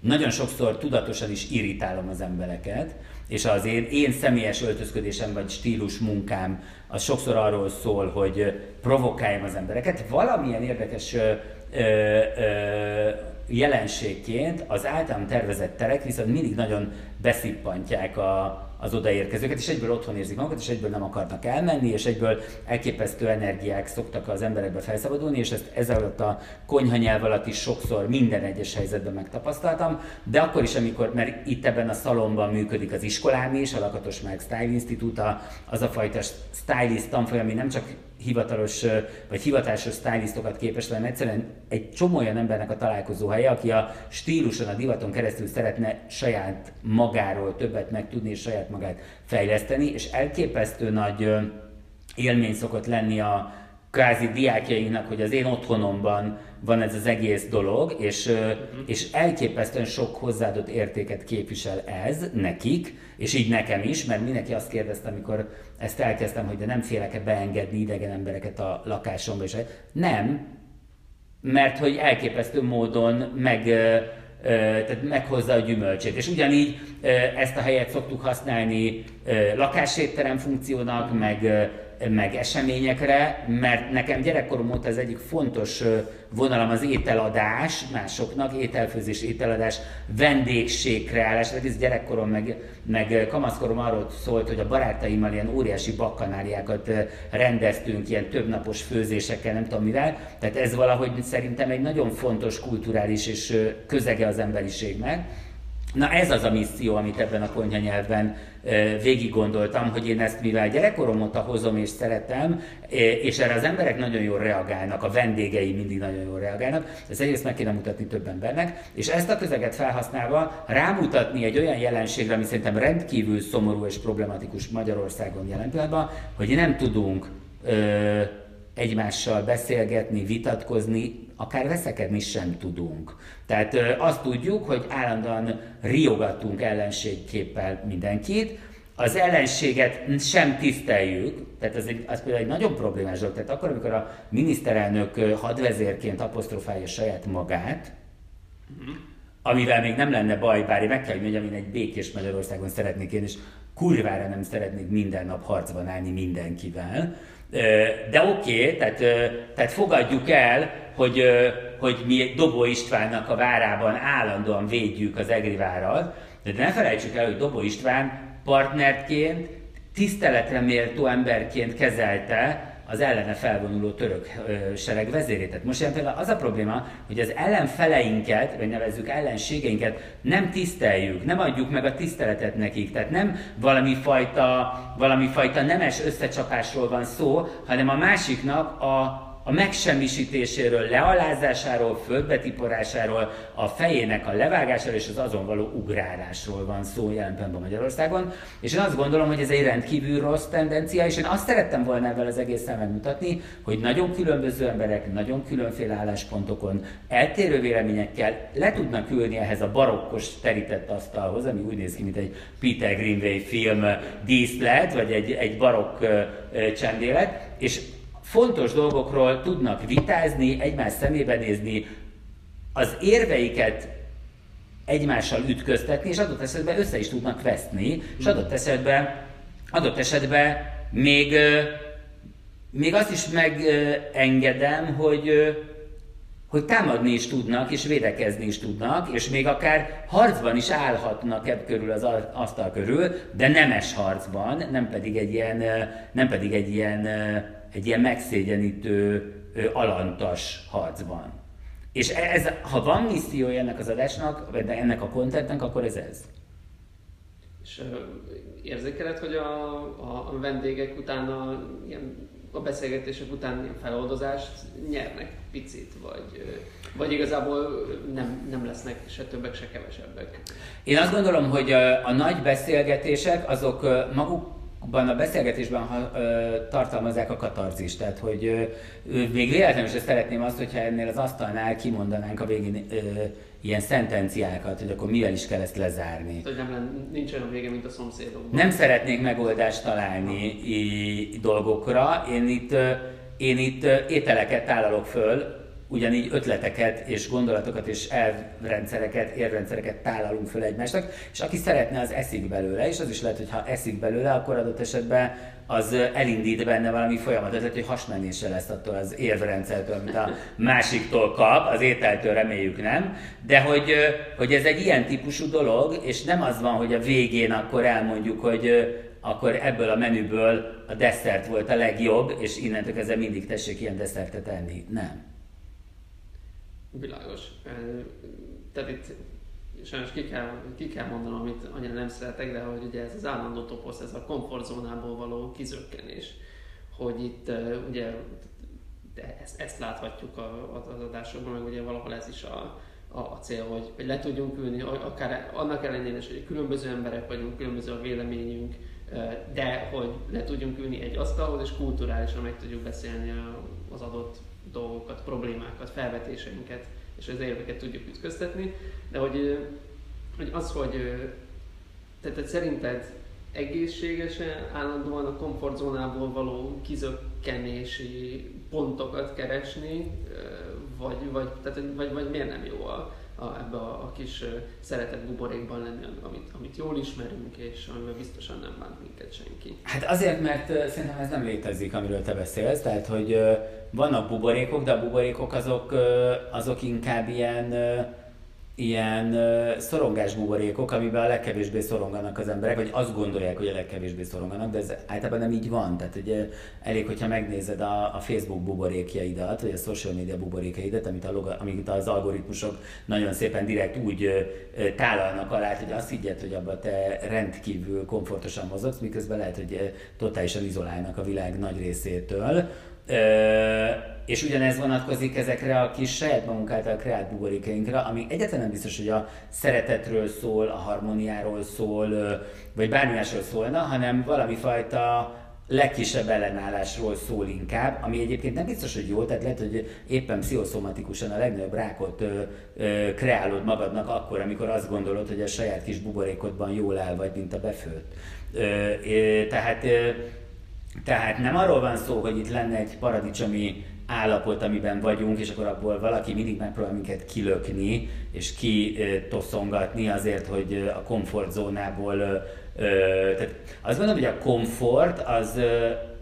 [0.00, 2.94] nagyon sokszor tudatosan is irritálom az embereket,
[3.28, 9.44] és az én, én személyes öltözködésem vagy stílus munkám az sokszor arról szól, hogy provokáljam
[9.44, 10.08] az embereket.
[10.08, 11.16] Valamilyen érdekes
[11.74, 11.80] ö,
[12.36, 13.10] ö,
[13.46, 20.16] jelenségként az általam tervezett terek viszont mindig nagyon beszippantják a, az odaérkezőket, és egyből otthon
[20.16, 25.38] érzik magukat, és egyből nem akarnak elmenni, és egyből elképesztő energiák szoktak az emberekbe felszabadulni,
[25.38, 30.62] és ezt ez alatt a konyhanyelv alatt is sokszor minden egyes helyzetben megtapasztaltam, de akkor
[30.62, 34.62] is, amikor, mert itt ebben a szalomban működik az iskolám is, a Lakatos Márk Style
[34.62, 36.20] Institute, az a fajta
[36.52, 37.84] stylist tanfolyam, ami nem csak
[38.24, 38.84] hivatalos
[39.28, 43.94] vagy hivatásos stylistokat képes, hanem egyszerűen egy csomó olyan embernek a találkozó helye, aki a
[44.08, 50.90] stíluson, a divaton keresztül szeretne saját magáról többet megtudni és saját magát fejleszteni, és elképesztő
[50.90, 51.28] nagy
[52.14, 53.52] élmény szokott lenni a
[53.94, 58.52] kvázi diákjainknak, hogy az én otthonomban van ez az egész dolog, és, uh-huh.
[58.86, 64.68] és elképesztően sok hozzáadott értéket képvisel ez nekik, és így nekem is, mert mindenki azt
[64.68, 69.56] kérdezte, amikor ezt elkezdtem, hogy de nem félek-e beengedni idegen embereket a lakásomba, és
[69.92, 70.46] nem,
[71.40, 73.64] mert hogy elképesztő módon meg,
[74.42, 76.16] tehát meghozza a gyümölcsét.
[76.16, 76.78] És ugyanígy
[77.36, 79.04] ezt a helyet szoktuk használni
[79.56, 81.70] lakásétterem funkciónak, meg
[82.08, 85.82] meg eseményekre, mert nekem gyerekkorom óta ez egyik fontos
[86.30, 89.76] vonalam az ételadás másoknak, ételfőzés, ételadás,
[90.16, 92.56] vendégségkreálás, egész gyerekkorom meg,
[92.86, 96.90] meg kamaszkorom arról szólt, hogy a barátaimmal ilyen óriási bakkanáliákat
[97.30, 103.26] rendeztünk, ilyen többnapos főzésekkel, nem tudom mivel, tehát ez valahogy szerintem egy nagyon fontos kulturális
[103.26, 105.28] és közege az emberiségnek.
[105.94, 108.36] Na ez az a misszió, amit ebben a konyhanyelvben
[109.02, 112.62] végig gondoltam, hogy én ezt mivel gyerekkorom óta hozom és szeretem,
[113.22, 117.44] és erre az emberek nagyon jól reagálnak, a vendégei mindig nagyon jól reagálnak, ezt egyrészt
[117.44, 122.44] meg kéne mutatni több embernek, és ezt a közeget felhasználva rámutatni egy olyan jelenségre, ami
[122.44, 127.28] szerintem rendkívül szomorú és problematikus Magyarországon jelen pillanatban, hogy nem tudunk
[127.64, 128.20] ö,
[128.74, 133.16] egymással beszélgetni, vitatkozni, akár veszekedni sem tudunk.
[133.46, 138.58] Tehát azt tudjuk, hogy állandóan riogatunk ellenségképpel mindenkit,
[138.96, 143.34] az ellenséget sem tiszteljük, tehát ez, egy, az például egy nagyon problémás dolog.
[143.34, 147.92] Tehát akkor, amikor a miniszterelnök hadvezérként apostrofálja saját magát,
[149.42, 152.68] amivel még nem lenne baj, bár én meg kell, hogy mondjam, én egy békés Magyarországon
[152.68, 153.34] szeretnék én, és
[153.74, 157.16] kurvára nem szeretnék minden nap harcban állni mindenkivel.
[158.10, 158.98] De oké, okay, tehát,
[159.54, 161.22] tehát fogadjuk el, hogy,
[161.78, 167.24] hogy mi Dobó Istvánnak a várában állandóan védjük az Egri várat, de ne felejtsük el,
[167.24, 168.12] hogy Dobó István
[168.44, 169.48] partnerként,
[169.94, 174.28] tiszteletre méltó emberként kezelte az ellene felvonuló török
[174.76, 175.48] sereg vezérét.
[175.48, 181.38] Tehát most például az a probléma, hogy az ellenfeleinket, vagy nevezzük ellenségeinket nem tiszteljük, nem
[181.38, 182.92] adjuk meg a tiszteletet nekik.
[182.92, 189.52] Tehát nem valami fajta, valami fajta nemes összecsapásról van szó, hanem a másiknak a a
[189.52, 197.34] megsemmisítéséről, lealázásáról, földbetiporásáról, a fejének a levágásáról és az azon való ugrálásról van szó jelen
[197.34, 198.32] pillanatban Magyarországon.
[198.60, 202.08] És én azt gondolom, hogy ez egy rendkívül rossz tendencia, és én azt szerettem volna
[202.08, 209.10] ebben az egészen megmutatni, hogy nagyon különböző emberek, nagyon különféle álláspontokon, eltérő véleményekkel le tudnak
[209.10, 213.84] ülni ehhez a barokkos terített asztalhoz, ami úgy néz ki, mint egy Peter Greenway film
[214.26, 216.04] díszlet, vagy egy, egy barokk
[216.76, 217.80] csendélet, és
[218.34, 221.86] fontos dolgokról tudnak vitázni, egymás szemébe nézni,
[222.72, 223.88] az érveiket
[224.84, 229.08] egymással ütköztetni, és adott esetben össze is tudnak veszni, és adott esetben,
[229.70, 230.56] adott esetben
[230.90, 231.36] még,
[232.70, 235.30] még azt is megengedem, hogy,
[236.48, 241.66] hogy támadni is tudnak, és védekezni is tudnak, és még akár harcban is állhatnak ebb
[241.66, 245.62] körül az asztal körül, de nemes harcban, nem pedig egy ilyen,
[246.12, 247.06] nem pedig egy ilyen
[247.74, 249.32] egy ilyen megszégyenítő,
[249.72, 251.32] alantas harcban.
[251.92, 256.24] És ez, ha van missziója ennek az adásnak, vagy ennek a kontentnek, akkor ez ez.
[257.62, 257.82] És
[258.62, 264.50] érzékeled, hogy a, a, a vendégek utána, ilyen, a beszélgetések után ilyen feloldozást
[264.90, 266.58] nyernek picit, vagy,
[266.96, 270.40] vagy igazából nem, nem lesznek se többek, se kevesebbek?
[270.84, 273.82] Én azt gondolom, hogy a, a nagy beszélgetések azok
[274.14, 278.62] maguk abban a beszélgetésben ha, ö, tartalmazzák a katarzist, tehát hogy ö,
[279.32, 282.96] még véletlenül is szeretném azt, hogyha ennél az asztalnál kimondanánk a végén ö,
[283.60, 286.40] ilyen szentenciákat, hogy akkor mivel is kell ezt lezárni.
[286.42, 288.50] Hogy nem nincs olyan vége, mint a szomszédokban.
[288.52, 292.26] Nem szeretnék megoldást találni i, dolgokra.
[292.32, 292.74] Én itt,
[293.36, 295.63] én itt ételeket tálalok föl,
[295.94, 302.48] ugyanígy ötleteket és gondolatokat és elrendszereket, érrendszereket tálalunk föl egymásnak, és aki szeretne, az eszik
[302.48, 306.90] belőle, és az is lehet, hogy ha eszik belőle, akkor adott esetben az elindít benne
[306.90, 312.34] valami folyamatot, tehát hogy hasmenése lesz attól az érvrendszertől, amit a másiktól kap, az ételtől
[312.34, 313.92] reméljük nem, de hogy,
[314.36, 318.40] hogy ez egy ilyen típusú dolog, és nem az van, hogy a végén akkor elmondjuk,
[318.40, 323.80] hogy akkor ebből a menüből a desszert volt a legjobb, és innentől kezdve mindig tessék
[323.80, 324.84] ilyen desszertet enni.
[324.90, 325.33] Nem.
[327.00, 327.40] Világos.
[328.72, 329.14] Tehát itt
[329.84, 333.26] sajnos ki kell, ki kell mondanom, amit annyira nem szeretek, de hogy ugye ez az
[333.26, 336.34] állandó toposz, ez a komfortzónából való kizökkenés,
[336.96, 337.50] hogy itt
[337.88, 338.14] ugye
[339.14, 340.38] de ezt, ezt láthatjuk
[340.88, 344.58] az adásokban, meg ugye valahol ez is a, a, a cél, hogy, hogy le tudjunk
[344.58, 348.74] ülni, akár annak ellenére is, hogy különböző emberek vagyunk, különböző a véleményünk,
[349.52, 353.32] de hogy le tudjunk ülni egy asztalhoz, és kulturálisan meg tudjuk beszélni
[353.90, 354.38] az adott
[354.74, 356.86] dolgokat, problémákat, felvetéseinket,
[357.18, 358.74] és az érveket tudjuk ütköztetni,
[359.10, 359.58] de hogy,
[360.36, 361.14] hogy az, hogy
[362.20, 363.12] tehát szerinted
[363.52, 370.10] egészségesen állandóan a komfortzónából való kizökkenési pontokat keresni,
[370.96, 374.44] vagy, vagy, tehát, vagy, vagy miért nem jó a, a, ebbe a, a kis
[374.80, 379.78] szeretett buborékban lenni, amit, amit jól ismerünk, és amiben biztosan nem bánt minket senki.
[379.82, 383.40] Hát azért, mert szerintem ez nem létezik, amiről te beszélsz, tehát hogy
[383.90, 385.94] vannak buborékok, de a buborékok azok,
[386.52, 387.74] azok inkább ilyen
[388.76, 389.36] ilyen
[389.78, 394.70] szorongás buborékok, amiben a legkevésbé szoronganak az emberek, vagy azt gondolják, hogy a legkevésbé szoronganak,
[394.70, 395.96] de ez általában nem így van.
[395.96, 396.48] Tehát ugye
[396.82, 401.56] elég, hogyha megnézed a, a Facebook buborékjaidat, vagy a social media buborékjaidat, amit, a loga,
[401.60, 404.28] amit az algoritmusok nagyon szépen direkt úgy
[404.96, 410.64] tálalnak alá, hogy azt higgyed, hogy abban te rendkívül komfortosan mozogsz, miközben lehet, hogy totálisan
[410.64, 412.68] izolálnak a világ nagy részétől
[414.26, 418.96] és ugyanez vonatkozik ezekre a kis saját magunk által kreált buborékainkra, ami egyáltalán nem biztos,
[418.96, 422.08] hogy a szeretetről szól, a harmóniáról szól,
[422.74, 425.32] vagy bármi másról szólna, hanem valami fajta
[425.68, 431.30] legkisebb ellenállásról szól inkább, ami egyébként nem biztos, hogy jó, tehát lehet, hogy éppen pszichoszomatikusan
[431.30, 432.42] a legnagyobb rákot ö,
[432.76, 437.30] ö, kreálod magadnak akkor, amikor azt gondolod, hogy a saját kis buborékodban jól áll vagy,
[437.34, 438.12] mint a befőtt.
[438.52, 440.10] Ö, ö, tehát ö,
[441.04, 445.66] tehát nem arról van szó, hogy itt lenne egy paradicsomi állapot, amiben vagyunk, és akkor
[445.66, 452.16] abból valaki mindig megpróbál minket kilökni, és kitoszongatni azért, hogy a komfortzónából,
[453.36, 455.60] tehát azt gondolom, hogy a komfort az,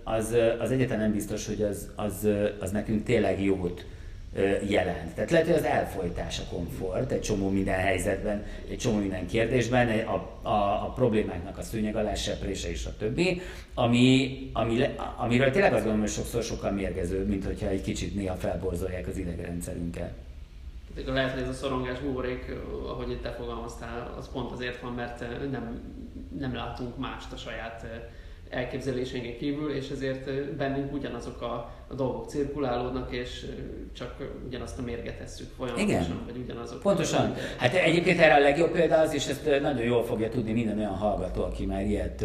[0.05, 2.29] az, az egyetlen nem biztos, hogy az, az,
[2.61, 3.87] az nekünk tényleg jót
[4.69, 5.15] jelent.
[5.15, 10.07] Tehát lehet, hogy az elfolytás a komfort egy csomó minden helyzetben, egy csomó minden kérdésben,
[10.07, 13.41] a, a, a problémáknak a szőnyeg alá seprése és a többi,
[13.75, 14.85] ami, ami,
[15.17, 19.17] amiről tényleg azt gondolom, hogy sokszor sokkal mérgezőbb, mint hogyha egy kicsit néha felborzolják az
[19.17, 20.13] idegrendszerünket.
[21.07, 22.55] Lehet, hogy ez a szorongás buborék,
[22.87, 25.21] ahogy te fogalmaztál, az pont azért van, mert
[25.51, 25.81] nem,
[26.39, 27.87] nem látunk mást a saját
[28.53, 33.47] elképzelésénken kívül, és ezért bennünk ugyanazok a, a dolgok cirkulálódnak, és
[33.93, 36.21] csak ugyanazt a mérget tesszük folyamatosan, Igen.
[36.27, 36.81] vagy ugyanazok.
[36.81, 37.35] Pontosan.
[37.57, 40.97] Hát egyébként erre a legjobb példa az, és ezt nagyon jól fogja tudni minden olyan
[40.97, 42.25] hallgató, aki már ilyet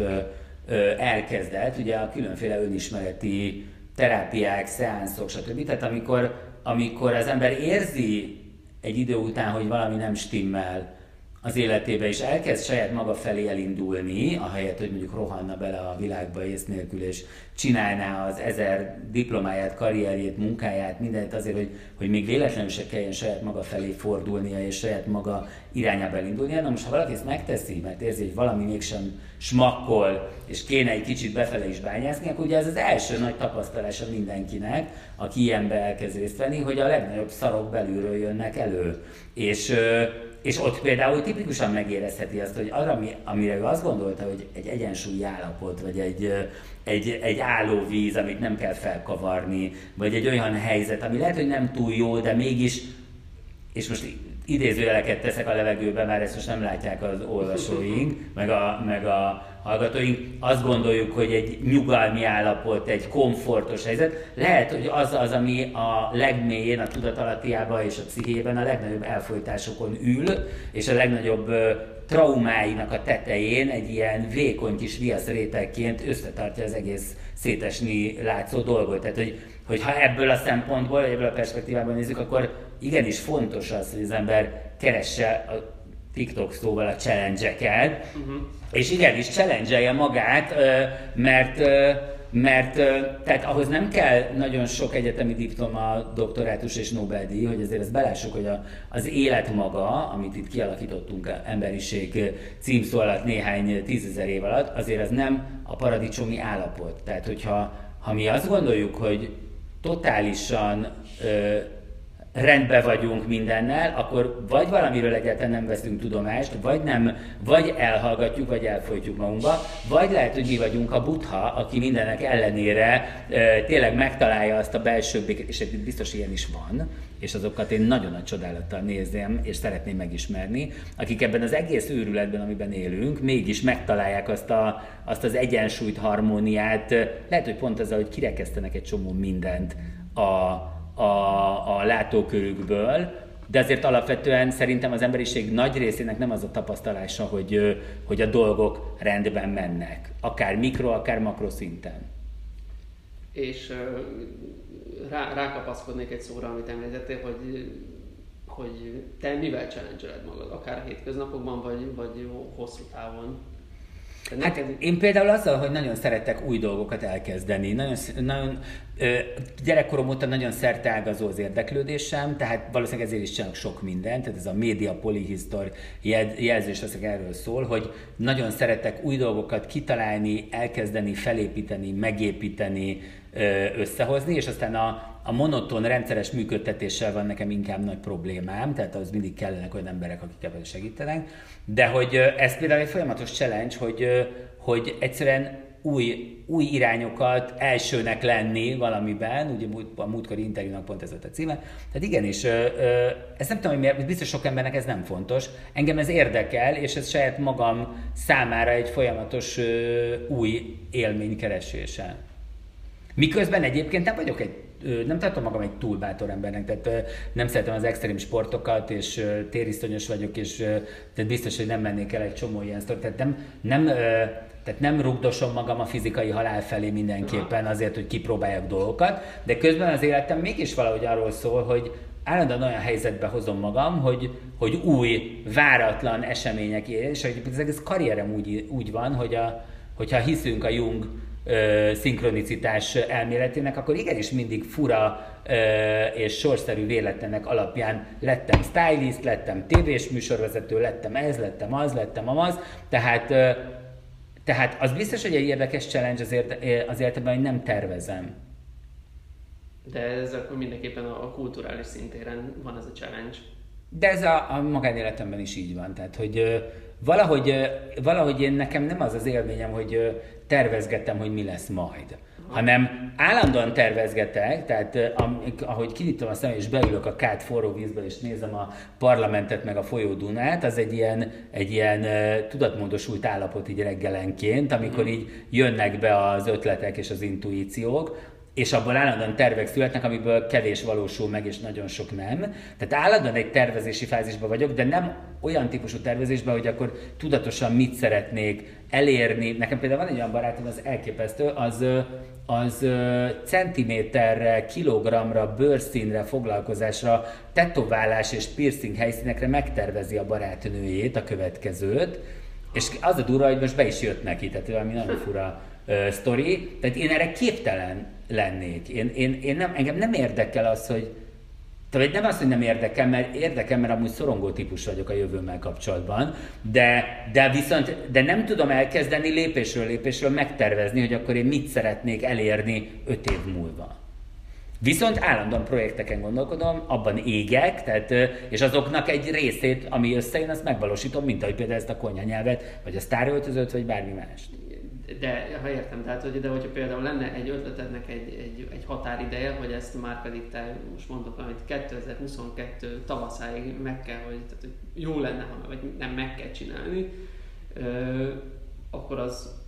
[0.98, 3.66] elkezdett, ugye a különféle önismereti
[3.96, 5.64] terápiák, szeánszok, stb.
[5.64, 8.40] Tehát amikor, amikor az ember érzi
[8.80, 10.96] egy idő után, hogy valami nem stimmel,
[11.42, 16.44] az életébe, és elkezd saját maga felé elindulni, ahelyett, hogy mondjuk rohanna bele a világba
[16.44, 17.24] ész nélkül, és
[17.56, 23.42] csinálná az ezer diplomáját, karrierjét, munkáját, mindent azért, hogy, hogy még véletlenül se kelljen saját
[23.42, 26.60] maga felé fordulnia, és saját maga irányába elindulnia.
[26.60, 31.04] Na most, ha valaki ezt megteszi, mert érzi, hogy valami mégsem smakkol, és kéne egy
[31.04, 36.16] kicsit befele is bányászni, akkor ugye ez az első nagy tapasztalása mindenkinek, aki ilyenbe elkezd
[36.16, 39.02] részt venni, hogy a legnagyobb szarok belülről jönnek elő.
[39.34, 39.74] És
[40.42, 45.24] és ott például tipikusan megérezheti azt, hogy arra, amire ő azt gondolta, hogy egy egyensúlyi
[45.24, 46.32] állapot, vagy egy,
[46.84, 51.72] egy, egy állóvíz, amit nem kell felkavarni, vagy egy olyan helyzet, ami lehet, hogy nem
[51.72, 52.80] túl jó, de mégis,
[53.72, 54.04] és most
[54.48, 59.46] idézőjeleket teszek a levegőbe, mert ezt most nem látják az olvasóink, meg a, meg a
[59.62, 65.70] hallgatóink, azt gondoljuk, hogy egy nyugalmi állapot, egy komfortos helyzet, lehet, hogy az az, ami
[65.72, 70.26] a legmélyén, a tudatalattiában és a pszichében a legnagyobb elfolytásokon ül,
[70.72, 71.50] és a legnagyobb
[72.06, 79.00] traumáinak a tetején egy ilyen vékony kis viaszrétegként összetartja az egész szétesni látszó dolgot.
[79.00, 79.16] Tehát,
[79.66, 84.10] hogy, ha ebből a szempontból, ebből a perspektívában nézzük, akkor igenis fontos az, hogy az
[84.10, 85.76] ember keresse a
[86.14, 88.34] TikTok szóval a challenge-eket, uh-huh.
[88.72, 90.54] és igenis challenge magát,
[91.14, 91.60] mert
[92.30, 92.74] mert
[93.24, 98.32] tehát ahhoz nem kell nagyon sok egyetemi diploma, doktorátus és Nobel-díj, hogy azért ezt belássuk,
[98.32, 104.76] hogy a, az élet maga, amit itt kialakítottunk emberiség címszó alatt néhány tízezer év alatt,
[104.76, 107.02] azért ez nem a paradicsomi állapot.
[107.04, 109.34] Tehát hogyha ha mi azt gondoljuk, hogy
[109.82, 110.92] totálisan
[111.24, 111.56] ö,
[112.40, 118.64] rendben vagyunk mindennel, akkor vagy valamiről egyáltalán nem veszünk tudomást, vagy nem, vagy elhallgatjuk, vagy
[118.64, 124.56] elfolytjuk magunkba, vagy lehet, hogy mi vagyunk a butha, aki mindenek ellenére e, tényleg megtalálja
[124.56, 128.80] azt a belső békét, és biztos ilyen is van, és azokat én nagyon nagy csodálattal
[128.80, 134.82] nézem, és szeretném megismerni, akik ebben az egész őrületben, amiben élünk, mégis megtalálják azt, a,
[135.04, 136.90] azt az egyensúlyt, harmóniát,
[137.28, 139.76] lehet, hogy pont az, hogy kirekesztenek egy csomó mindent
[140.14, 140.22] a,
[140.98, 147.24] a, a látókörükből, de azért alapvetően szerintem az emberiség nagy részének nem az a tapasztalása,
[147.24, 152.06] hogy, hogy a dolgok rendben mennek, akár mikro, akár makro szinten.
[153.32, 153.72] És
[155.10, 157.70] rá, rákapaszkodnék egy szóra, amit említettél, hogy
[158.58, 163.38] hogy te mivel challenge magad, akár a hétköznapokban, vagy, vagy hosszú távon.
[164.40, 168.58] Hát én például azzal, hogy nagyon szeretek új dolgokat elkezdeni, nagyon, nagyon
[169.64, 174.46] gyerekkorom óta nagyon szerteágazó az érdeklődésem, tehát valószínűleg ezért is csinálok sok mindent, tehát ez
[174.46, 175.72] a média polihisztor
[176.36, 183.00] jelzés az erről szól, hogy nagyon szeretek új dolgokat kitalálni, elkezdeni, felépíteni, megépíteni,
[183.76, 189.10] összehozni, és aztán a, a monoton, rendszeres működtetéssel van nekem inkább nagy problémám, tehát az
[189.10, 191.28] mindig kellenek olyan emberek, akik ebben segítenek.
[191.64, 194.06] De hogy ez például egy folyamatos challenge, hogy,
[194.56, 199.66] hogy egyszerűen új, új irányokat elsőnek lenni valamiben, ugye
[199.96, 201.54] a múltkori interjúnak pont ez volt a címe.
[201.92, 202.44] Tehát igenis,
[203.36, 205.46] ez nem tudom, hogy miért, biztos sok embernek ez nem fontos.
[205.72, 209.58] Engem ez érdekel, és ez saját magam számára egy folyamatos
[210.28, 212.16] új élmény keresése.
[213.14, 214.66] Miközben egyébként nem vagyok egy
[215.06, 220.08] nem tartom magam egy túl bátor embernek, tehát nem szeretem az extrém sportokat, és térisztonyos
[220.08, 220.56] vagyok, és
[221.14, 222.96] tehát biztos, hogy nem mennék el egy csomó ilyen sztor.
[222.96, 223.84] Tehát nem, nem,
[224.64, 229.92] tehát nem rugdosom magam a fizikai halál felé mindenképpen azért, hogy kipróbáljak dolgokat, de közben
[229.92, 231.92] az életem mégis valahogy arról szól, hogy
[232.24, 238.66] állandóan olyan helyzetbe hozom magam, hogy, hogy új, váratlan események, és hogy egész karrierem úgy,
[238.68, 239.64] úgy van, hogy a,
[239.94, 241.08] hogyha hiszünk a Jung
[241.94, 245.26] szinkronicitás elméletének, akkor igenis mindig fura
[246.14, 252.58] és sorszerű véletlenek alapján lettem stylist, lettem tévés műsorvezető, lettem ez, lettem az, lettem amaz,
[252.88, 253.32] tehát
[254.48, 258.34] tehát az biztos, hogy egy érdekes challenge az, érde, az életemben, hogy nem tervezem.
[259.84, 263.36] De ez akkor mindenképpen a kulturális szintéren van ez a challenge.
[263.88, 265.94] De ez a, a magánéletemben is így van.
[265.94, 266.64] Tehát, hogy
[266.98, 267.54] valahogy,
[268.02, 272.16] valahogy én nekem nem az az élményem, hogy tervezgettem, hogy mi lesz majd
[272.48, 274.98] hanem állandóan tervezgetek, tehát
[275.66, 278.68] ahogy kinyitom a szemem és beülök a kát forró vízbe és nézem a
[278.98, 282.06] parlamentet meg a folyó Dunát, az egy ilyen, egy ilyen
[282.48, 285.12] tudatmódosult állapot így reggelenként, amikor mhm.
[285.12, 290.82] így jönnek be az ötletek és az intuíciók, és abból állandóan tervek születnek, amiből kevés
[290.82, 292.54] valósul meg, és nagyon sok nem.
[292.78, 297.94] Tehát állandóan egy tervezési fázisban vagyok, de nem olyan típusú tervezésben, hogy akkor tudatosan mit
[297.94, 299.50] szeretnék elérni.
[299.50, 301.84] Nekem például van egy olyan barátom, az elképesztő, az,
[302.46, 302.86] az
[303.44, 312.20] centiméterre, kilogramra, bőrszínre, foglalkozásra, tetoválás és piercing helyszínekre megtervezi a barátnőjét, a következőt,
[312.72, 316.08] és az a durva, hogy most be is jött neki, tehát valami nagyon fura uh,
[316.08, 316.76] sztori.
[316.80, 318.88] Tehát én erre képtelen lennék.
[318.88, 321.14] Én, én, én nem, engem nem érdekel az, hogy
[321.90, 325.58] tehát nem azt, hogy nem érdekel, mert érdekel, mert amúgy szorongó típus vagyok a jövőmmel
[325.58, 331.66] kapcsolatban, de, de viszont de nem tudom elkezdeni lépésről lépésről megtervezni, hogy akkor én mit
[331.66, 333.96] szeretnék elérni öt év múlva.
[334.80, 338.14] Viszont állandóan projekteken gondolkodom, abban égek, tehát,
[338.48, 342.96] és azoknak egy részét, ami összejön, azt megvalósítom, mint ahogy például ezt a konyhanyelvet, vagy
[342.96, 344.46] a sztáröltözőt, vagy bármi mást
[345.20, 349.54] de ha értem, tehát hogy de hogyha például lenne egy ötletednek egy, egy, egy határideje,
[349.54, 355.02] hogy ezt már pedig te most mondok valamit 2022 tavaszáig meg kell, hogy, tehát, hogy
[355.02, 357.08] jó lenne, ha, vagy nem meg kell csinálni,
[357.74, 358.32] ö,
[358.90, 359.66] akkor az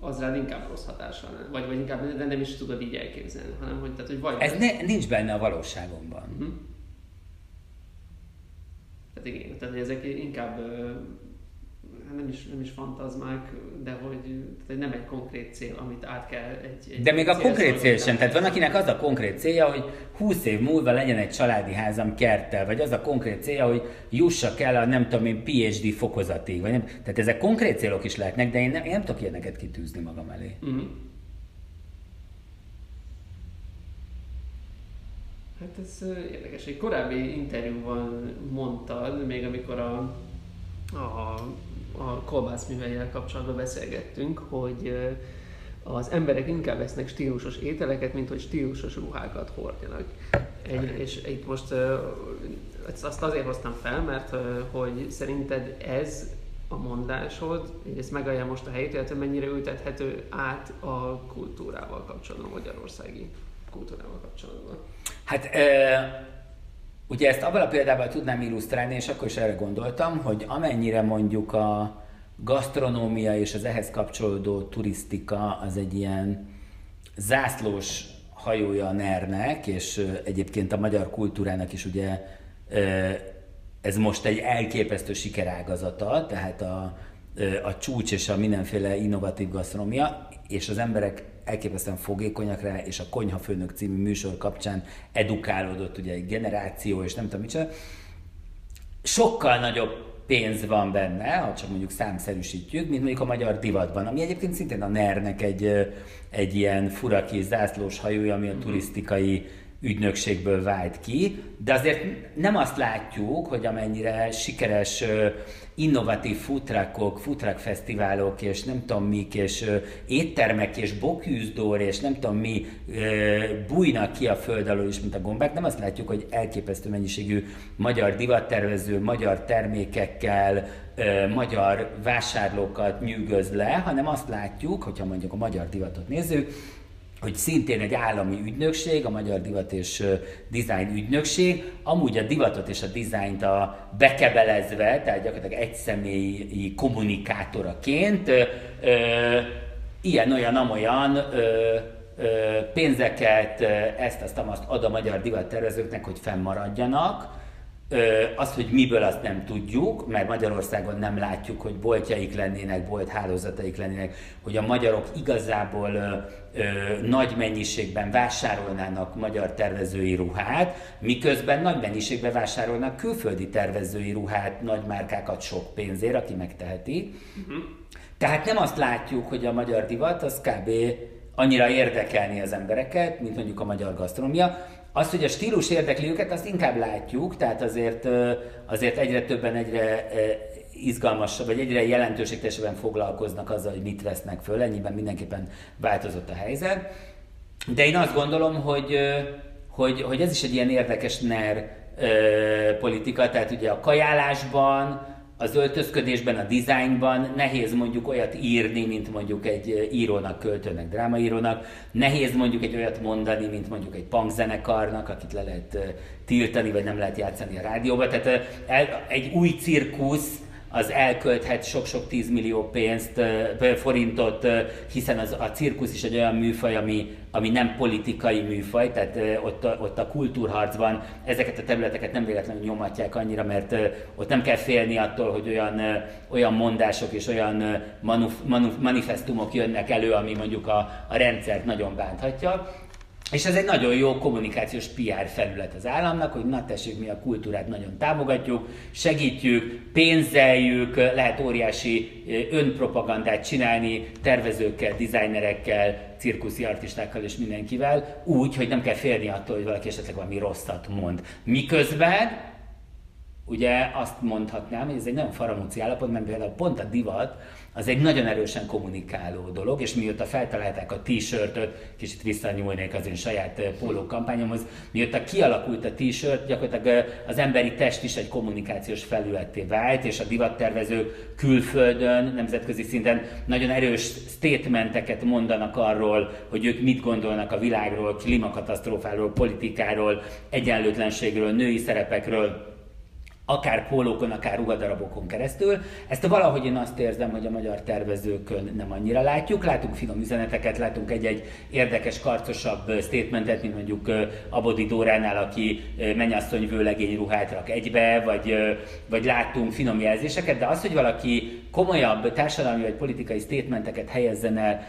[0.00, 1.48] az rád inkább rossz hatással lenne.
[1.48, 4.36] Vagy, vagy inkább de nem is tudod így elképzelni, hanem hogy, tehát, hogy vagy...
[4.38, 6.22] Ez ne, nincs benne a valóságomban.
[6.32, 6.54] Uh-huh.
[9.14, 10.60] Tehát igen, tehát ezek inkább
[12.16, 13.52] nem is, nem is fantazmák,
[13.84, 17.38] de hogy tehát nem egy konkrét cél, amit át kell egy, egy De még a
[17.38, 19.84] konkrét cél sem, tehát van akinek az a konkrét célja, hogy
[20.16, 24.60] 20 év múlva legyen egy családi házam kerttel, vagy az a konkrét célja, hogy jussak
[24.60, 26.84] el a nem tudom én PhD fokozatig, vagy nem.
[26.84, 30.30] Tehát ezek konkrét célok is lehetnek, de én nem, én nem tudok ilyeneket kitűzni magam
[30.30, 30.54] elé.
[30.62, 30.82] Uh-huh.
[35.60, 36.66] Hát ez érdekes.
[36.66, 39.98] Egy korábbi interjúban mondtad, még amikor a,
[40.92, 41.34] a
[41.98, 44.96] a kolbászműveivel kapcsolatban beszélgettünk, hogy
[45.82, 50.04] az emberek inkább vesznek stílusos ételeket, mint hogy stílusos ruhákat hordjanak.
[50.62, 51.74] Egy, és itt most
[53.02, 54.34] azt azért hoztam fel, mert
[54.70, 56.30] hogy szerinted ez
[56.68, 62.50] a mondásod, hogy ezt megállja most a helyét, illetve mennyire ültethető át a kultúrával kapcsolatban,
[62.50, 63.30] a magyarországi
[63.70, 64.76] kultúrával kapcsolatban?
[65.24, 65.48] Hát
[67.08, 71.52] Ugye ezt abban a példában tudnám illusztrálni, és akkor is erre gondoltam, hogy amennyire mondjuk
[71.52, 72.02] a
[72.36, 76.48] gasztronómia és az ehhez kapcsolódó turisztika az egy ilyen
[77.16, 82.20] zászlós hajója a NER-nek, és egyébként a magyar kultúrának is ugye
[83.80, 86.96] ez most egy elképesztő sikerágazata, tehát a,
[87.64, 93.08] a csúcs és a mindenféle innovatív gasztronómia, és az emberek elképesztően fogékonyak rá, és a
[93.10, 97.68] Konyhafőnök című műsor kapcsán edukálódott ugye egy generáció, és nem tudom micsoda.
[99.02, 104.20] Sokkal nagyobb pénz van benne, ha csak mondjuk számszerűsítjük, mint mondjuk a magyar divatban, ami
[104.20, 105.92] egyébként szintén a NER-nek egy,
[106.30, 108.60] egy ilyen fura kis zászlós hajója, ami a mhm.
[108.60, 109.46] turisztikai
[109.80, 112.04] ügynökségből vált ki, de azért
[112.36, 115.04] nem azt látjuk, hogy amennyire sikeres
[115.74, 119.70] innovatív futrakok, futrak fesztiválok, és nem tudom mik, és
[120.06, 122.66] éttermek, és bokűzdor, és nem tudom mi
[123.68, 127.46] bújnak ki a föld alól is, mint a gombák, nem azt látjuk, hogy elképesztő mennyiségű
[127.76, 130.68] magyar divattervező, magyar termékekkel,
[131.34, 136.52] magyar vásárlókat nyűgöz le, hanem azt látjuk, hogyha mondjuk a magyar divatot nézzük,
[137.20, 140.04] hogy szintén egy állami ügynökség, a Magyar Divat és
[140.50, 148.30] Design Ügynökség, amúgy a divatot és a dizájnt a bekebelezve, tehát gyakorlatilag egy személyi kommunikátoraként
[150.00, 151.18] ilyen-olyan-amolyan
[152.74, 153.60] pénzeket,
[153.98, 157.37] ezt, azt, azt ad a magyar divattervezőknek, hogy fennmaradjanak,
[158.36, 163.76] azt, hogy miből azt nem tudjuk, mert Magyarországon nem látjuk, hogy boltjaik lennének, bolt hálózataik
[163.76, 166.16] lennének, hogy a magyarok igazából ö,
[166.54, 166.62] ö,
[167.06, 175.40] nagy mennyiségben vásárolnának magyar tervezői ruhát, miközben nagy mennyiségben vásárolnak külföldi tervezői ruhát, nagy márkákat
[175.40, 177.14] sok pénzért, aki megteheti.
[177.40, 177.64] Uh-huh.
[178.18, 180.70] Tehát nem azt látjuk, hogy a magyar divat az kb.
[181.34, 184.56] annyira érdekelni az embereket, mint mondjuk a magyar gasztronómia,
[184.98, 188.08] azt, hogy a stílus érdekli őket, azt inkább látjuk, tehát azért,
[188.66, 190.08] azért egyre többen egyre
[190.72, 196.92] izgalmasabb, vagy egyre jelentőségteljesebben foglalkoznak azzal, hogy mit vesznek föl, ennyiben mindenképpen változott a helyzet.
[197.74, 198.98] De én azt gondolom, hogy,
[199.68, 201.76] hogy, hogy ez is egy ilyen érdekes NER
[202.80, 205.06] politika, tehát ugye a kajálásban,
[205.40, 211.66] az öltözködésben, a dizájnban nehéz mondjuk olyat írni, mint mondjuk egy írónak, költőnek, drámaírónak.
[211.90, 215.78] Nehéz mondjuk egy olyat mondani, mint mondjuk egy punkzenekarnak, akit le lehet
[216.26, 218.06] tiltani, vagy nem lehet játszani a rádióba.
[218.06, 218.46] Tehát
[219.08, 220.38] egy új cirkusz,
[220.70, 223.20] az elkölthet sok-sok tízmillió pénzt,
[223.76, 224.46] forintot,
[224.92, 229.64] hiszen az, a cirkusz is egy olyan műfaj, ami, ami nem politikai műfaj, tehát ott
[229.64, 233.74] a, ott a kultúrharcban ezeket a területeket nem véletlenül nyomatják annyira, mert
[234.14, 235.80] ott nem kell félni attól, hogy olyan,
[236.28, 240.78] olyan mondások és olyan manuf, manuf, manifestumok jönnek elő, ami mondjuk a,
[241.08, 242.66] a rendszert nagyon bánthatja.
[243.30, 247.20] És ez egy nagyon jó kommunikációs PR felület az államnak, hogy na tessék, mi a
[247.20, 258.22] kultúrát nagyon támogatjuk, segítjük, pénzeljük, lehet óriási önpropagandát csinálni tervezőkkel, dizájnerekkel, cirkuszi artistákkal és mindenkivel,
[258.24, 261.22] úgy, hogy nem kell félni attól, hogy valaki esetleg valami rosszat mond.
[261.44, 262.28] Miközben
[263.44, 267.36] ugye azt mondhatnám, hogy ez egy nagyon faramúci állapot, mert például pont a divat,
[267.78, 273.14] az egy nagyon erősen kommunikáló dolog, és mióta feltalálták a t-shirtöt, kicsit visszanyúlnék az én
[273.14, 279.62] saját póló kampányomhoz, mióta kialakult a t-shirt, gyakorlatilag az emberi test is egy kommunikációs felületté
[279.62, 287.00] vált, és a divattervezők külföldön, nemzetközi szinten nagyon erős statementeket mondanak arról, hogy ők mit
[287.00, 292.76] gondolnak a világról, klímakatasztrófáról, politikáról, egyenlőtlenségről, női szerepekről,
[293.50, 295.78] akár pólókon, akár ruhadarabokon keresztül.
[296.08, 299.64] Ezt valahogy én azt érzem, hogy a magyar tervezőkön nem annyira látjuk.
[299.64, 304.10] Látunk finom üzeneteket, látunk egy-egy érdekes, karcosabb statementet, mint mondjuk
[304.50, 305.80] Abodi Dóránál, aki
[306.16, 308.54] mennyasszony vőlegény ruhát rak egybe, vagy,
[309.08, 314.86] vagy látunk finom jelzéseket, de az, hogy valaki komolyabb társadalmi vagy politikai statementeket helyezzen el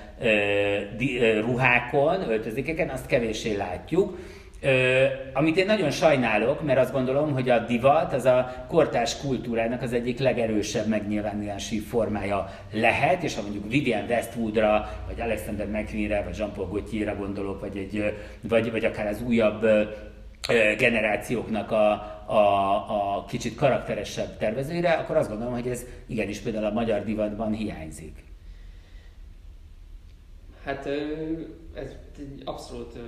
[1.41, 4.17] ruhákon, öltözékeken, azt kevéssé látjuk.
[4.61, 9.81] Ö, amit én nagyon sajnálok, mert azt gondolom, hogy a divat az a kortárs kultúrának
[9.81, 16.37] az egyik legerősebb megnyilvánulási formája lehet, és ha mondjuk Vivian Westwoodra, vagy Alexander McQueenre, vagy
[16.37, 19.65] Jean-Paul Gaultierre gondolok, vagy, egy, vagy, vagy akár az újabb
[20.77, 21.91] generációknak a,
[22.25, 27.51] a, a kicsit karakteresebb tervezőire, akkor azt gondolom, hogy ez igenis például a magyar divatban
[27.51, 28.23] hiányzik.
[30.63, 30.89] Hát
[31.73, 31.95] ez
[32.45, 32.99] abszolút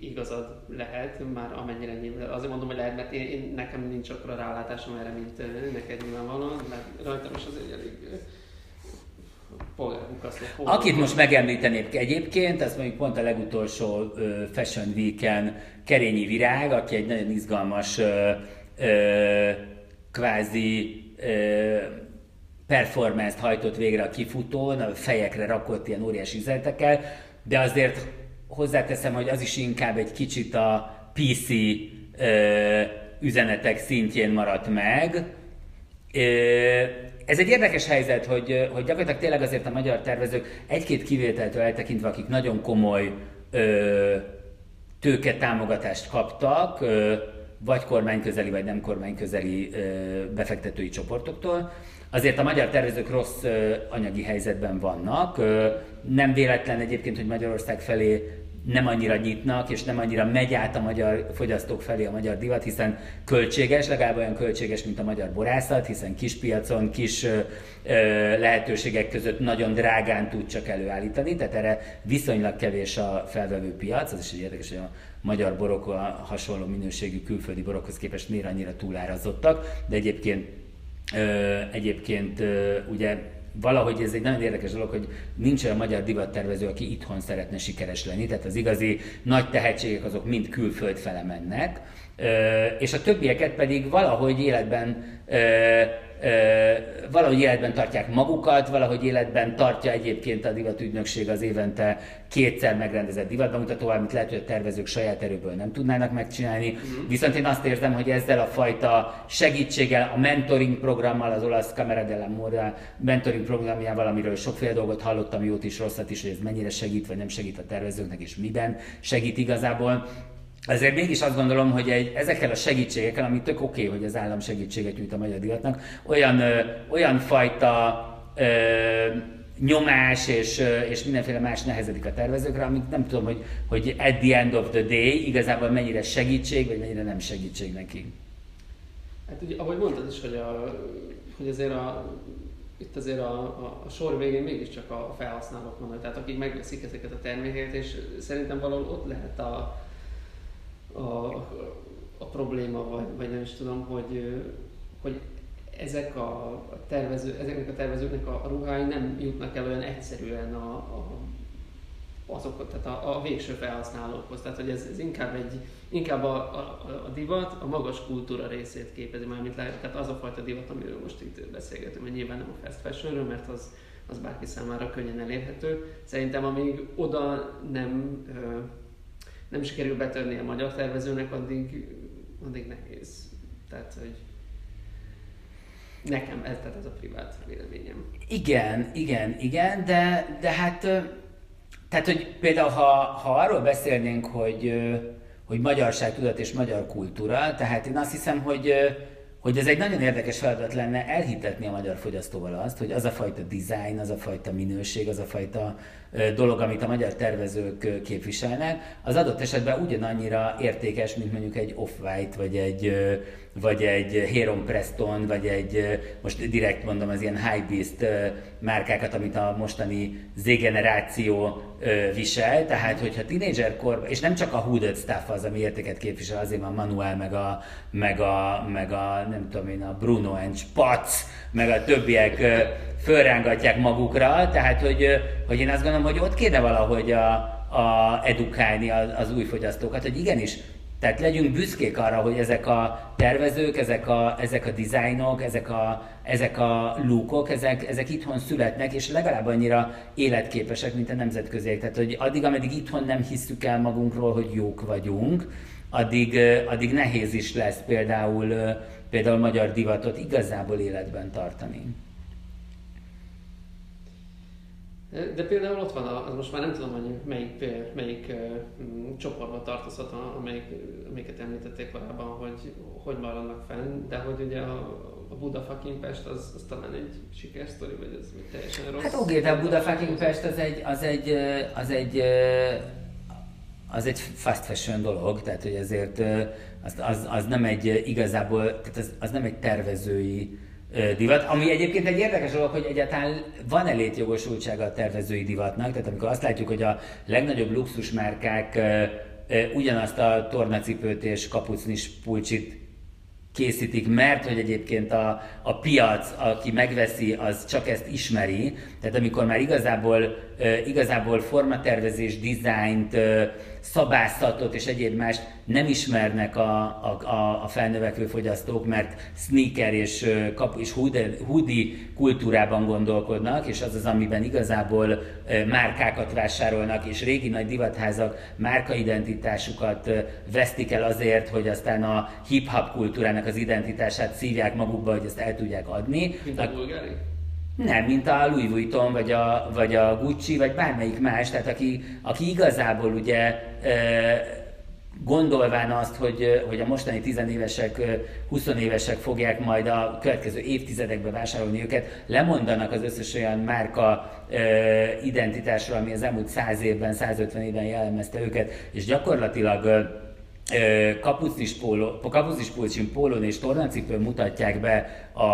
[0.00, 2.30] igazad lehet, már amennyire nyilván.
[2.30, 6.60] Azért mondom, hogy lehet, mert én, én nekem nincs akkor rálátásom erre, mint neked nyilvánvalóan,
[6.68, 7.92] mert rajtam is azért elég
[10.64, 14.12] Akit most megemlítenék egyébként, az mondjuk pont a legutolsó
[14.52, 18.00] Fashion Week-en Kerényi Virág, aki egy nagyon izgalmas
[20.12, 21.02] kvázi
[22.66, 27.00] performance-t hajtott végre a kifutón, a fejekre rakott ilyen óriási üzenetekkel,
[27.42, 28.06] de azért
[28.54, 31.48] hozzáteszem, hogy az is inkább egy kicsit a PC
[32.18, 32.82] ö,
[33.20, 35.24] üzenetek szintjén maradt meg.
[36.12, 36.20] Ö,
[37.26, 42.08] ez egy érdekes helyzet, hogy, hogy gyakorlatilag tényleg azért a magyar tervezők egy-két kivételtől eltekintve,
[42.08, 43.12] akik nagyon komoly
[43.50, 44.16] ö,
[45.00, 47.14] tőke támogatást kaptak, ö,
[47.58, 49.78] vagy kormányközeli, vagy nem kormányközeli ö,
[50.34, 51.72] befektetői csoportoktól,
[52.10, 55.38] azért a magyar tervezők rossz ö, anyagi helyzetben vannak.
[55.38, 55.68] Ö,
[56.08, 60.80] nem véletlen egyébként, hogy Magyarország felé nem annyira nyitnak, és nem annyira megy át a
[60.80, 65.86] magyar fogyasztók felé a magyar divat, hiszen költséges, legalább olyan költséges, mint a magyar borászat,
[65.86, 67.38] hiszen kis piacon, kis ö,
[68.38, 74.20] lehetőségek között nagyon drágán tud csak előállítani, tehát erre viszonylag kevés a felvevő piac, az
[74.20, 74.90] is egy érdekes, hogy a
[75.20, 80.48] magyar borok a hasonló minőségű külföldi borokhoz képest miért annyira túlárazottak, de egyébként,
[81.14, 83.18] ö, egyébként ö, ugye
[83.60, 88.04] valahogy ez egy nagyon érdekes dolog, hogy nincs olyan magyar divattervező, aki itthon szeretne sikeres
[88.06, 91.80] lenni, tehát az igazi nagy tehetségek azok mind külföld fele mennek,
[92.78, 95.04] és a többieket pedig valahogy életben
[97.10, 101.98] valahogy életben tartják magukat, valahogy életben tartja egyébként a divatügynökség az évente
[102.30, 106.68] kétszer megrendezett divatbemutatóval, amit lehet, hogy a tervezők saját erőből nem tudnának megcsinálni.
[106.68, 107.08] Uh-huh.
[107.08, 112.04] Viszont én azt érzem, hogy ezzel a fajta segítséggel, a mentoring programmal, az olasz Camera
[112.04, 116.70] della Moda mentoring programjával, amiről sokféle dolgot hallottam, jót is, rosszat is, hogy ez mennyire
[116.70, 120.06] segít, vagy nem segít a tervezőknek, és miben segít igazából
[120.66, 124.16] ezért mégis azt gondolom, hogy egy, ezekkel a segítségekkel, ami tök oké, okay, hogy az
[124.16, 128.44] állam segítséget nyújt a magyar divatnak, olyan, ö, olyan fajta ö,
[129.58, 134.38] nyomás és, és mindenféle más nehezedik a tervezőkre, amit nem tudom, hogy, hogy at the
[134.38, 138.12] end of the day igazából mennyire segítség, vagy mennyire nem segítség neki.
[139.28, 140.74] Hát ugye, ahogy mondtad is, hogy, a,
[141.36, 142.14] hogy azért a
[142.76, 147.12] itt azért a, a, a sor végén mégiscsak a felhasználók vannak, tehát akik megveszik ezeket
[147.12, 149.83] a termékeket, és szerintem valahol ott lehet a,
[150.94, 151.34] a,
[152.18, 154.42] a probléma, vagy, vagy nem is tudom, hogy,
[155.00, 155.20] hogy
[155.78, 160.74] ezek a tervező, ezeknek a tervezőknek a, a ruhái nem jutnak el olyan egyszerűen a,
[160.74, 161.06] a
[162.26, 164.40] azok, tehát a, a végső felhasználókhoz.
[164.40, 168.92] Tehát, hogy ez, ez inkább, egy, inkább a, a, a divat a magas kultúra részét
[168.94, 172.48] képezi, mármint lehet, tehát az a fajta divat, amiről most itt beszélgetünk, hogy nyilván nem
[172.50, 173.74] a fast fashionről, mert az,
[174.06, 175.94] az bárki számára könnyen elérhető.
[176.04, 178.24] Szerintem amíg oda nem,
[179.48, 181.86] nem sikerül betörni a magyar tervezőnek, addig,
[182.46, 183.28] addig nehéz.
[183.68, 184.14] Tehát, hogy
[186.04, 188.04] nekem ez, tehát ez a privát véleményem.
[188.28, 190.86] Igen, igen, igen, de, de hát
[191.94, 194.72] tehát, hogy például ha, ha arról beszélnénk, hogy,
[195.44, 198.72] hogy magyarság tudat és magyar kultúra, tehát én azt hiszem, hogy,
[199.40, 203.10] hogy ez egy nagyon érdekes feladat lenne elhitetni a magyar fogyasztóval azt, hogy az a
[203.10, 205.78] fajta design, az a fajta minőség, az a fajta
[206.34, 212.36] dolog, amit a magyar tervezők képviselnek, az adott esetben ugyanannyira értékes, mint mondjuk egy Off-White,
[212.36, 212.92] vagy egy,
[213.60, 218.06] vagy egy Heron Preston, vagy egy, most direkt mondom, az ilyen high beast
[218.58, 221.62] márkákat, amit a mostani Z-generáció
[222.14, 226.40] visel, tehát hogyha tínédzser korban, és nem csak a hooded stuff az, ami értéket képvisel,
[226.40, 230.56] azért van Manuel, meg a, meg a, meg a nem tudom én, a Bruno and
[230.56, 232.40] Spatz, meg a többiek
[233.04, 235.06] fölrángatják magukra, tehát hogy,
[235.46, 237.32] hogy én azt gondolom, hogy ott kéne valahogy a,
[237.68, 240.56] a edukálni az, az új fogyasztókat, hogy igenis,
[240.98, 246.02] tehát legyünk büszkék arra, hogy ezek a tervezők, ezek a, ezek a dizájnok, ezek a,
[246.22, 251.78] ezek a lúkok, ezek, ezek itthon születnek, és legalább annyira életképesek, mint a nemzetköziek.
[251.78, 255.48] Tehát, hogy addig, ameddig itthon nem hisszük el magunkról, hogy jók vagyunk,
[255.90, 258.54] addig, addig nehéz is lesz például,
[259.10, 261.94] például magyar divatot igazából életben tartani.
[265.34, 270.12] De például ott van, az most már nem tudom, hogy melyik, melyik uh, csoportba tartozhat,
[270.38, 270.64] amelyik,
[271.10, 272.72] amelyiket említették korábban, hogy
[273.04, 274.78] hogy maradnak fenn, de hogy ugye a,
[275.30, 279.02] a Buda fucking Pest az, az talán egy sikersztori, vagy ez teljesen rossz.
[279.02, 281.28] Hát oké, de a Buda fucking Pest az egy, az egy,
[281.74, 282.22] az egy,
[283.88, 286.18] az egy fast fashion dolog, tehát hogy ezért
[286.82, 290.58] az, az, az nem egy igazából, tehát az, az nem egy tervezői
[291.16, 296.28] divat, ami egyébként egy érdekes dolog, hogy egyáltalán van-e létjogosultsága a tervezői divatnak, tehát amikor
[296.28, 298.78] azt látjuk, hogy a legnagyobb luxusmárkák
[299.74, 302.82] ugyanazt a tornacipőt és kapucnis pulcsit
[303.54, 308.74] készítik, mert hogy egyébként a, a piac, aki megveszi, az csak ezt ismeri.
[309.00, 310.36] Tehát amikor már igazából,
[310.86, 313.16] igazából formatervezés, dizájnt,
[313.80, 316.80] szabászatot és egyéb mást nem ismernek a,
[317.22, 320.92] a, a felnövekvő fogyasztók, mert sneaker és, kap, és
[321.46, 325.22] hoodie kultúrában gondolkodnak, és az az, amiben igazából
[325.66, 330.10] márkákat vásárolnak, és régi nagy divatházak márkaidentitásukat
[330.52, 335.56] vesztik el azért, hogy aztán a hip-hop kultúrának az identitását szívják magukba, hogy ezt el
[335.56, 336.34] tudják adni.
[336.44, 337.10] Mint a bulgári?
[337.76, 342.04] Nem, mint a Louis Vuitton, vagy a, vagy a Gucci, vagy bármelyik más, tehát aki,
[342.22, 343.54] aki igazából ugye
[345.24, 348.00] gondolván azt, hogy, hogy a mostani tizenévesek,
[348.48, 355.22] 20 évesek fogják majd a következő évtizedekben vásárolni őket, lemondanak az összes olyan márka e,
[355.22, 360.08] identitásról, ami az elmúlt 100 évben, 150 évben jellemezte őket, és gyakorlatilag
[361.20, 365.44] kapucnis, póló, kapucnis pulcsin pólón és tornacipőn mutatják be a,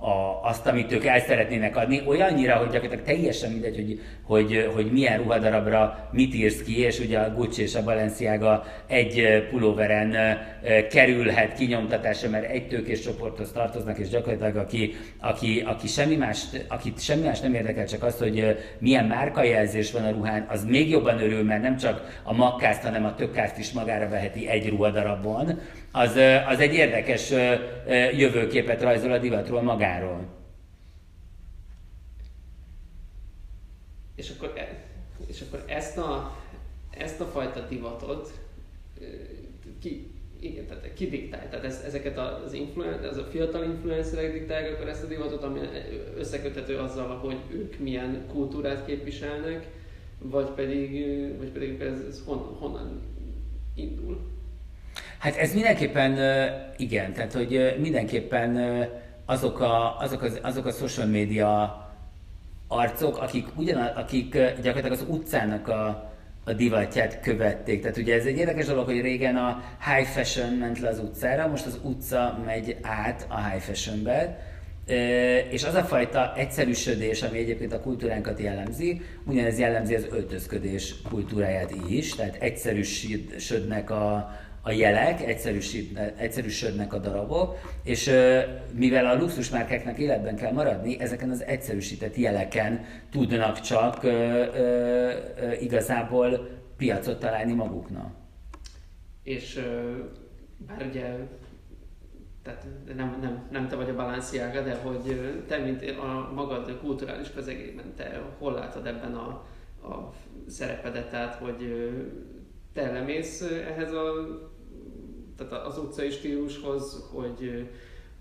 [0.00, 4.92] a, azt, amit ők el szeretnének adni, olyannyira, hogy gyakorlatilag teljesen mindegy, hogy, hogy, hogy
[4.92, 10.38] milyen ruhadarabra mit írsz ki, és ugye a Gucci és a Balenciaga egy pulóveren
[10.90, 17.02] kerülhet kinyomtatásra, mert egy tőkés csoporthoz tartoznak, és gyakorlatilag aki, aki, aki semmi más, akit
[17.02, 21.20] semmi más nem érdekel, csak az, hogy milyen márkajelzés van a ruhán, az még jobban
[21.20, 25.60] örül, mert nem csak a makkázt, hanem a tökkázt is magára veheti egy ruhadarabon,
[25.92, 27.32] az, az egy érdekes
[28.16, 30.26] jövőképet rajzol a divatról magáról.
[34.14, 34.84] És akkor, e,
[35.26, 36.36] és akkor ezt, a,
[36.90, 38.32] ezt a fajta divatot
[39.80, 40.10] ki,
[40.40, 41.48] igen, tehát ki diktál?
[41.48, 45.60] Tehát ez, ezeket az influen, ez a fiatal influencerek diktálják akkor ezt a divatot, ami
[46.16, 49.66] összeköthető azzal, hogy ők milyen kultúrát képviselnek,
[50.18, 51.06] vagy pedig,
[51.38, 53.00] vagy pedig ez, ez hon, honnan
[53.74, 54.20] indul?
[55.18, 56.12] Hát ez mindenképpen
[56.76, 58.56] igen, tehát hogy mindenképpen
[59.30, 61.78] azok a, azok, az, azok a social media
[62.68, 66.12] arcok, akik, ugyan, akik gyakorlatilag az utcának a,
[66.44, 67.80] a divatját követték.
[67.80, 71.46] Tehát ugye ez egy érdekes dolog, hogy régen a high fashion ment le az utcára,
[71.46, 74.38] most az utca megy át a high fashionbe,
[75.50, 81.72] és az a fajta egyszerűsödés, ami egyébként a kultúránkat jellemzi, ugyanez jellemzi az öltözködés kultúráját
[81.88, 84.30] is, tehát egyszerűsödnek a,
[84.62, 85.20] a jelek,
[86.16, 88.10] egyszerűsödnek a darabok, és
[88.74, 94.06] mivel a luxusmárkáknak életben kell maradni, ezeken az egyszerűsített jeleken tudnak csak
[95.60, 98.14] igazából piacot találni maguknak.
[99.22, 99.60] És
[100.66, 101.14] bár ugye
[102.42, 107.30] tehát nem, nem, nem te vagy a balansziága, de hogy te, mint a magad kulturális
[107.30, 109.26] közegében, te hol látod ebben a,
[109.88, 110.12] a
[110.46, 111.90] szerepedet, tehát hogy
[112.72, 114.12] te lemész ehhez a,
[115.48, 117.68] tehát az utcai stílushoz, hogy,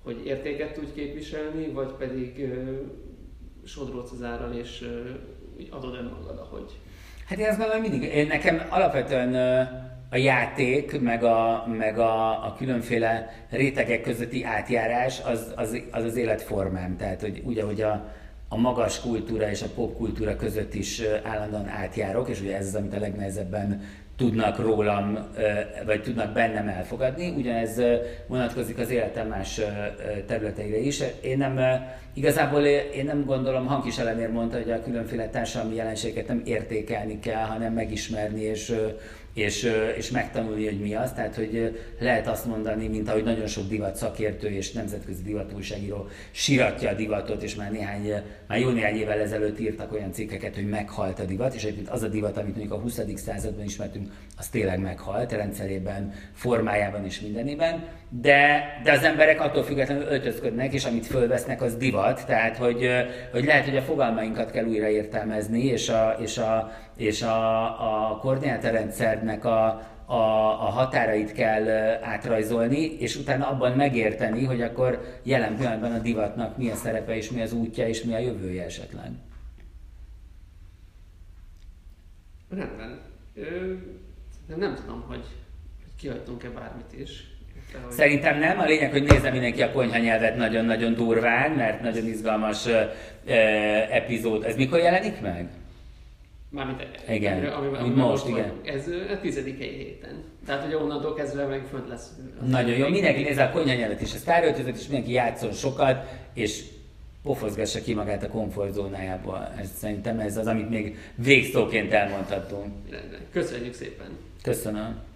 [0.04, 2.50] hogy értéket tudj képviselni, vagy pedig
[3.64, 4.88] sodródsz az árral, és
[5.70, 6.80] adod önmagad, ahogy...
[7.26, 9.34] Hát én azt gondolom mindig, én nekem alapvetően
[10.10, 16.16] a játék, meg a, meg a, a különféle rétegek közötti átjárás az az, az, az
[16.16, 16.98] életformám.
[16.98, 18.14] Tehát, hogy úgy, ahogy a,
[18.48, 22.94] a magas kultúra és a popkultúra között is állandóan átjárok, és ugye ez az, amit
[22.94, 23.82] a legnehezebben
[24.20, 25.18] tudnak rólam,
[25.86, 27.34] vagy tudnak bennem elfogadni.
[27.38, 27.82] Ugyanez
[28.28, 29.62] vonatkozik az életem más
[30.26, 31.04] területeire is.
[31.22, 31.60] Én nem,
[32.14, 32.62] igazából
[32.96, 37.74] én nem gondolom, Hankis Elemér mondta, hogy a különféle társadalmi jelenségeket nem értékelni kell, hanem
[37.74, 38.76] megismerni és
[39.34, 41.12] és, és megtanulni, hogy mi az.
[41.12, 46.90] Tehát, hogy lehet azt mondani, mint ahogy nagyon sok divat szakértő és nemzetközi divatújságíró siratja
[46.90, 48.14] a divatot, és már néhány,
[48.48, 52.04] már jó néhány évvel ezelőtt írtak olyan cikkeket, hogy meghalt a divat, és egyébként az
[52.04, 53.02] a divat, amit mondjuk a 20.
[53.16, 60.04] században ismertünk, az tényleg meghalt, rendszerében, formájában és mindenében, de, de az emberek attól függetlenül
[60.04, 62.90] öltözködnek, és amit fölvesznek, az divat, tehát hogy,
[63.32, 68.18] hogy lehet, hogy a fogalmainkat kell újra értelmezni, és a, és a, és a, a
[68.18, 69.66] koordinátorrendszernek a,
[70.06, 70.14] a,
[70.68, 71.70] a határait kell
[72.02, 77.32] átrajzolni, és utána abban megérteni, hogy akkor jelen pillanatban a divatnak mi a szerepe, és
[77.32, 79.12] mi az útja, és mi a jövője esetleg.
[82.50, 83.00] Rendben.
[83.36, 83.74] Ö,
[84.56, 85.26] nem tudom, hogy,
[85.84, 87.24] hogy kihagytunk-e bármit is.
[87.84, 87.92] Hogy...
[87.92, 88.60] Szerintem nem.
[88.60, 92.84] A lényeg, hogy nézze mindenki a konyha nyelvet nagyon-nagyon durván, mert nagyon izgalmas ö,
[93.90, 94.44] epizód.
[94.44, 95.50] Ez mikor jelenik meg?
[96.50, 98.52] Mármint igen, amire, ami, ami most, most igen.
[98.64, 100.24] Ez a tizedikei héten.
[100.46, 102.10] Tehát, hogy onnantól kezdve meg fönt lesz.
[102.48, 106.64] Nagyon jó, mindenki nézze a konyhanyelvet és a sztáröltözet, és mindenki játszon sokat, és
[107.24, 109.52] pofozgassa ki magát a komfortzónájából.
[109.58, 112.74] Ez, szerintem ez az, amit még végszóként elmondhatunk.
[113.32, 114.18] Köszönjük szépen!
[114.42, 115.09] Köszönöm!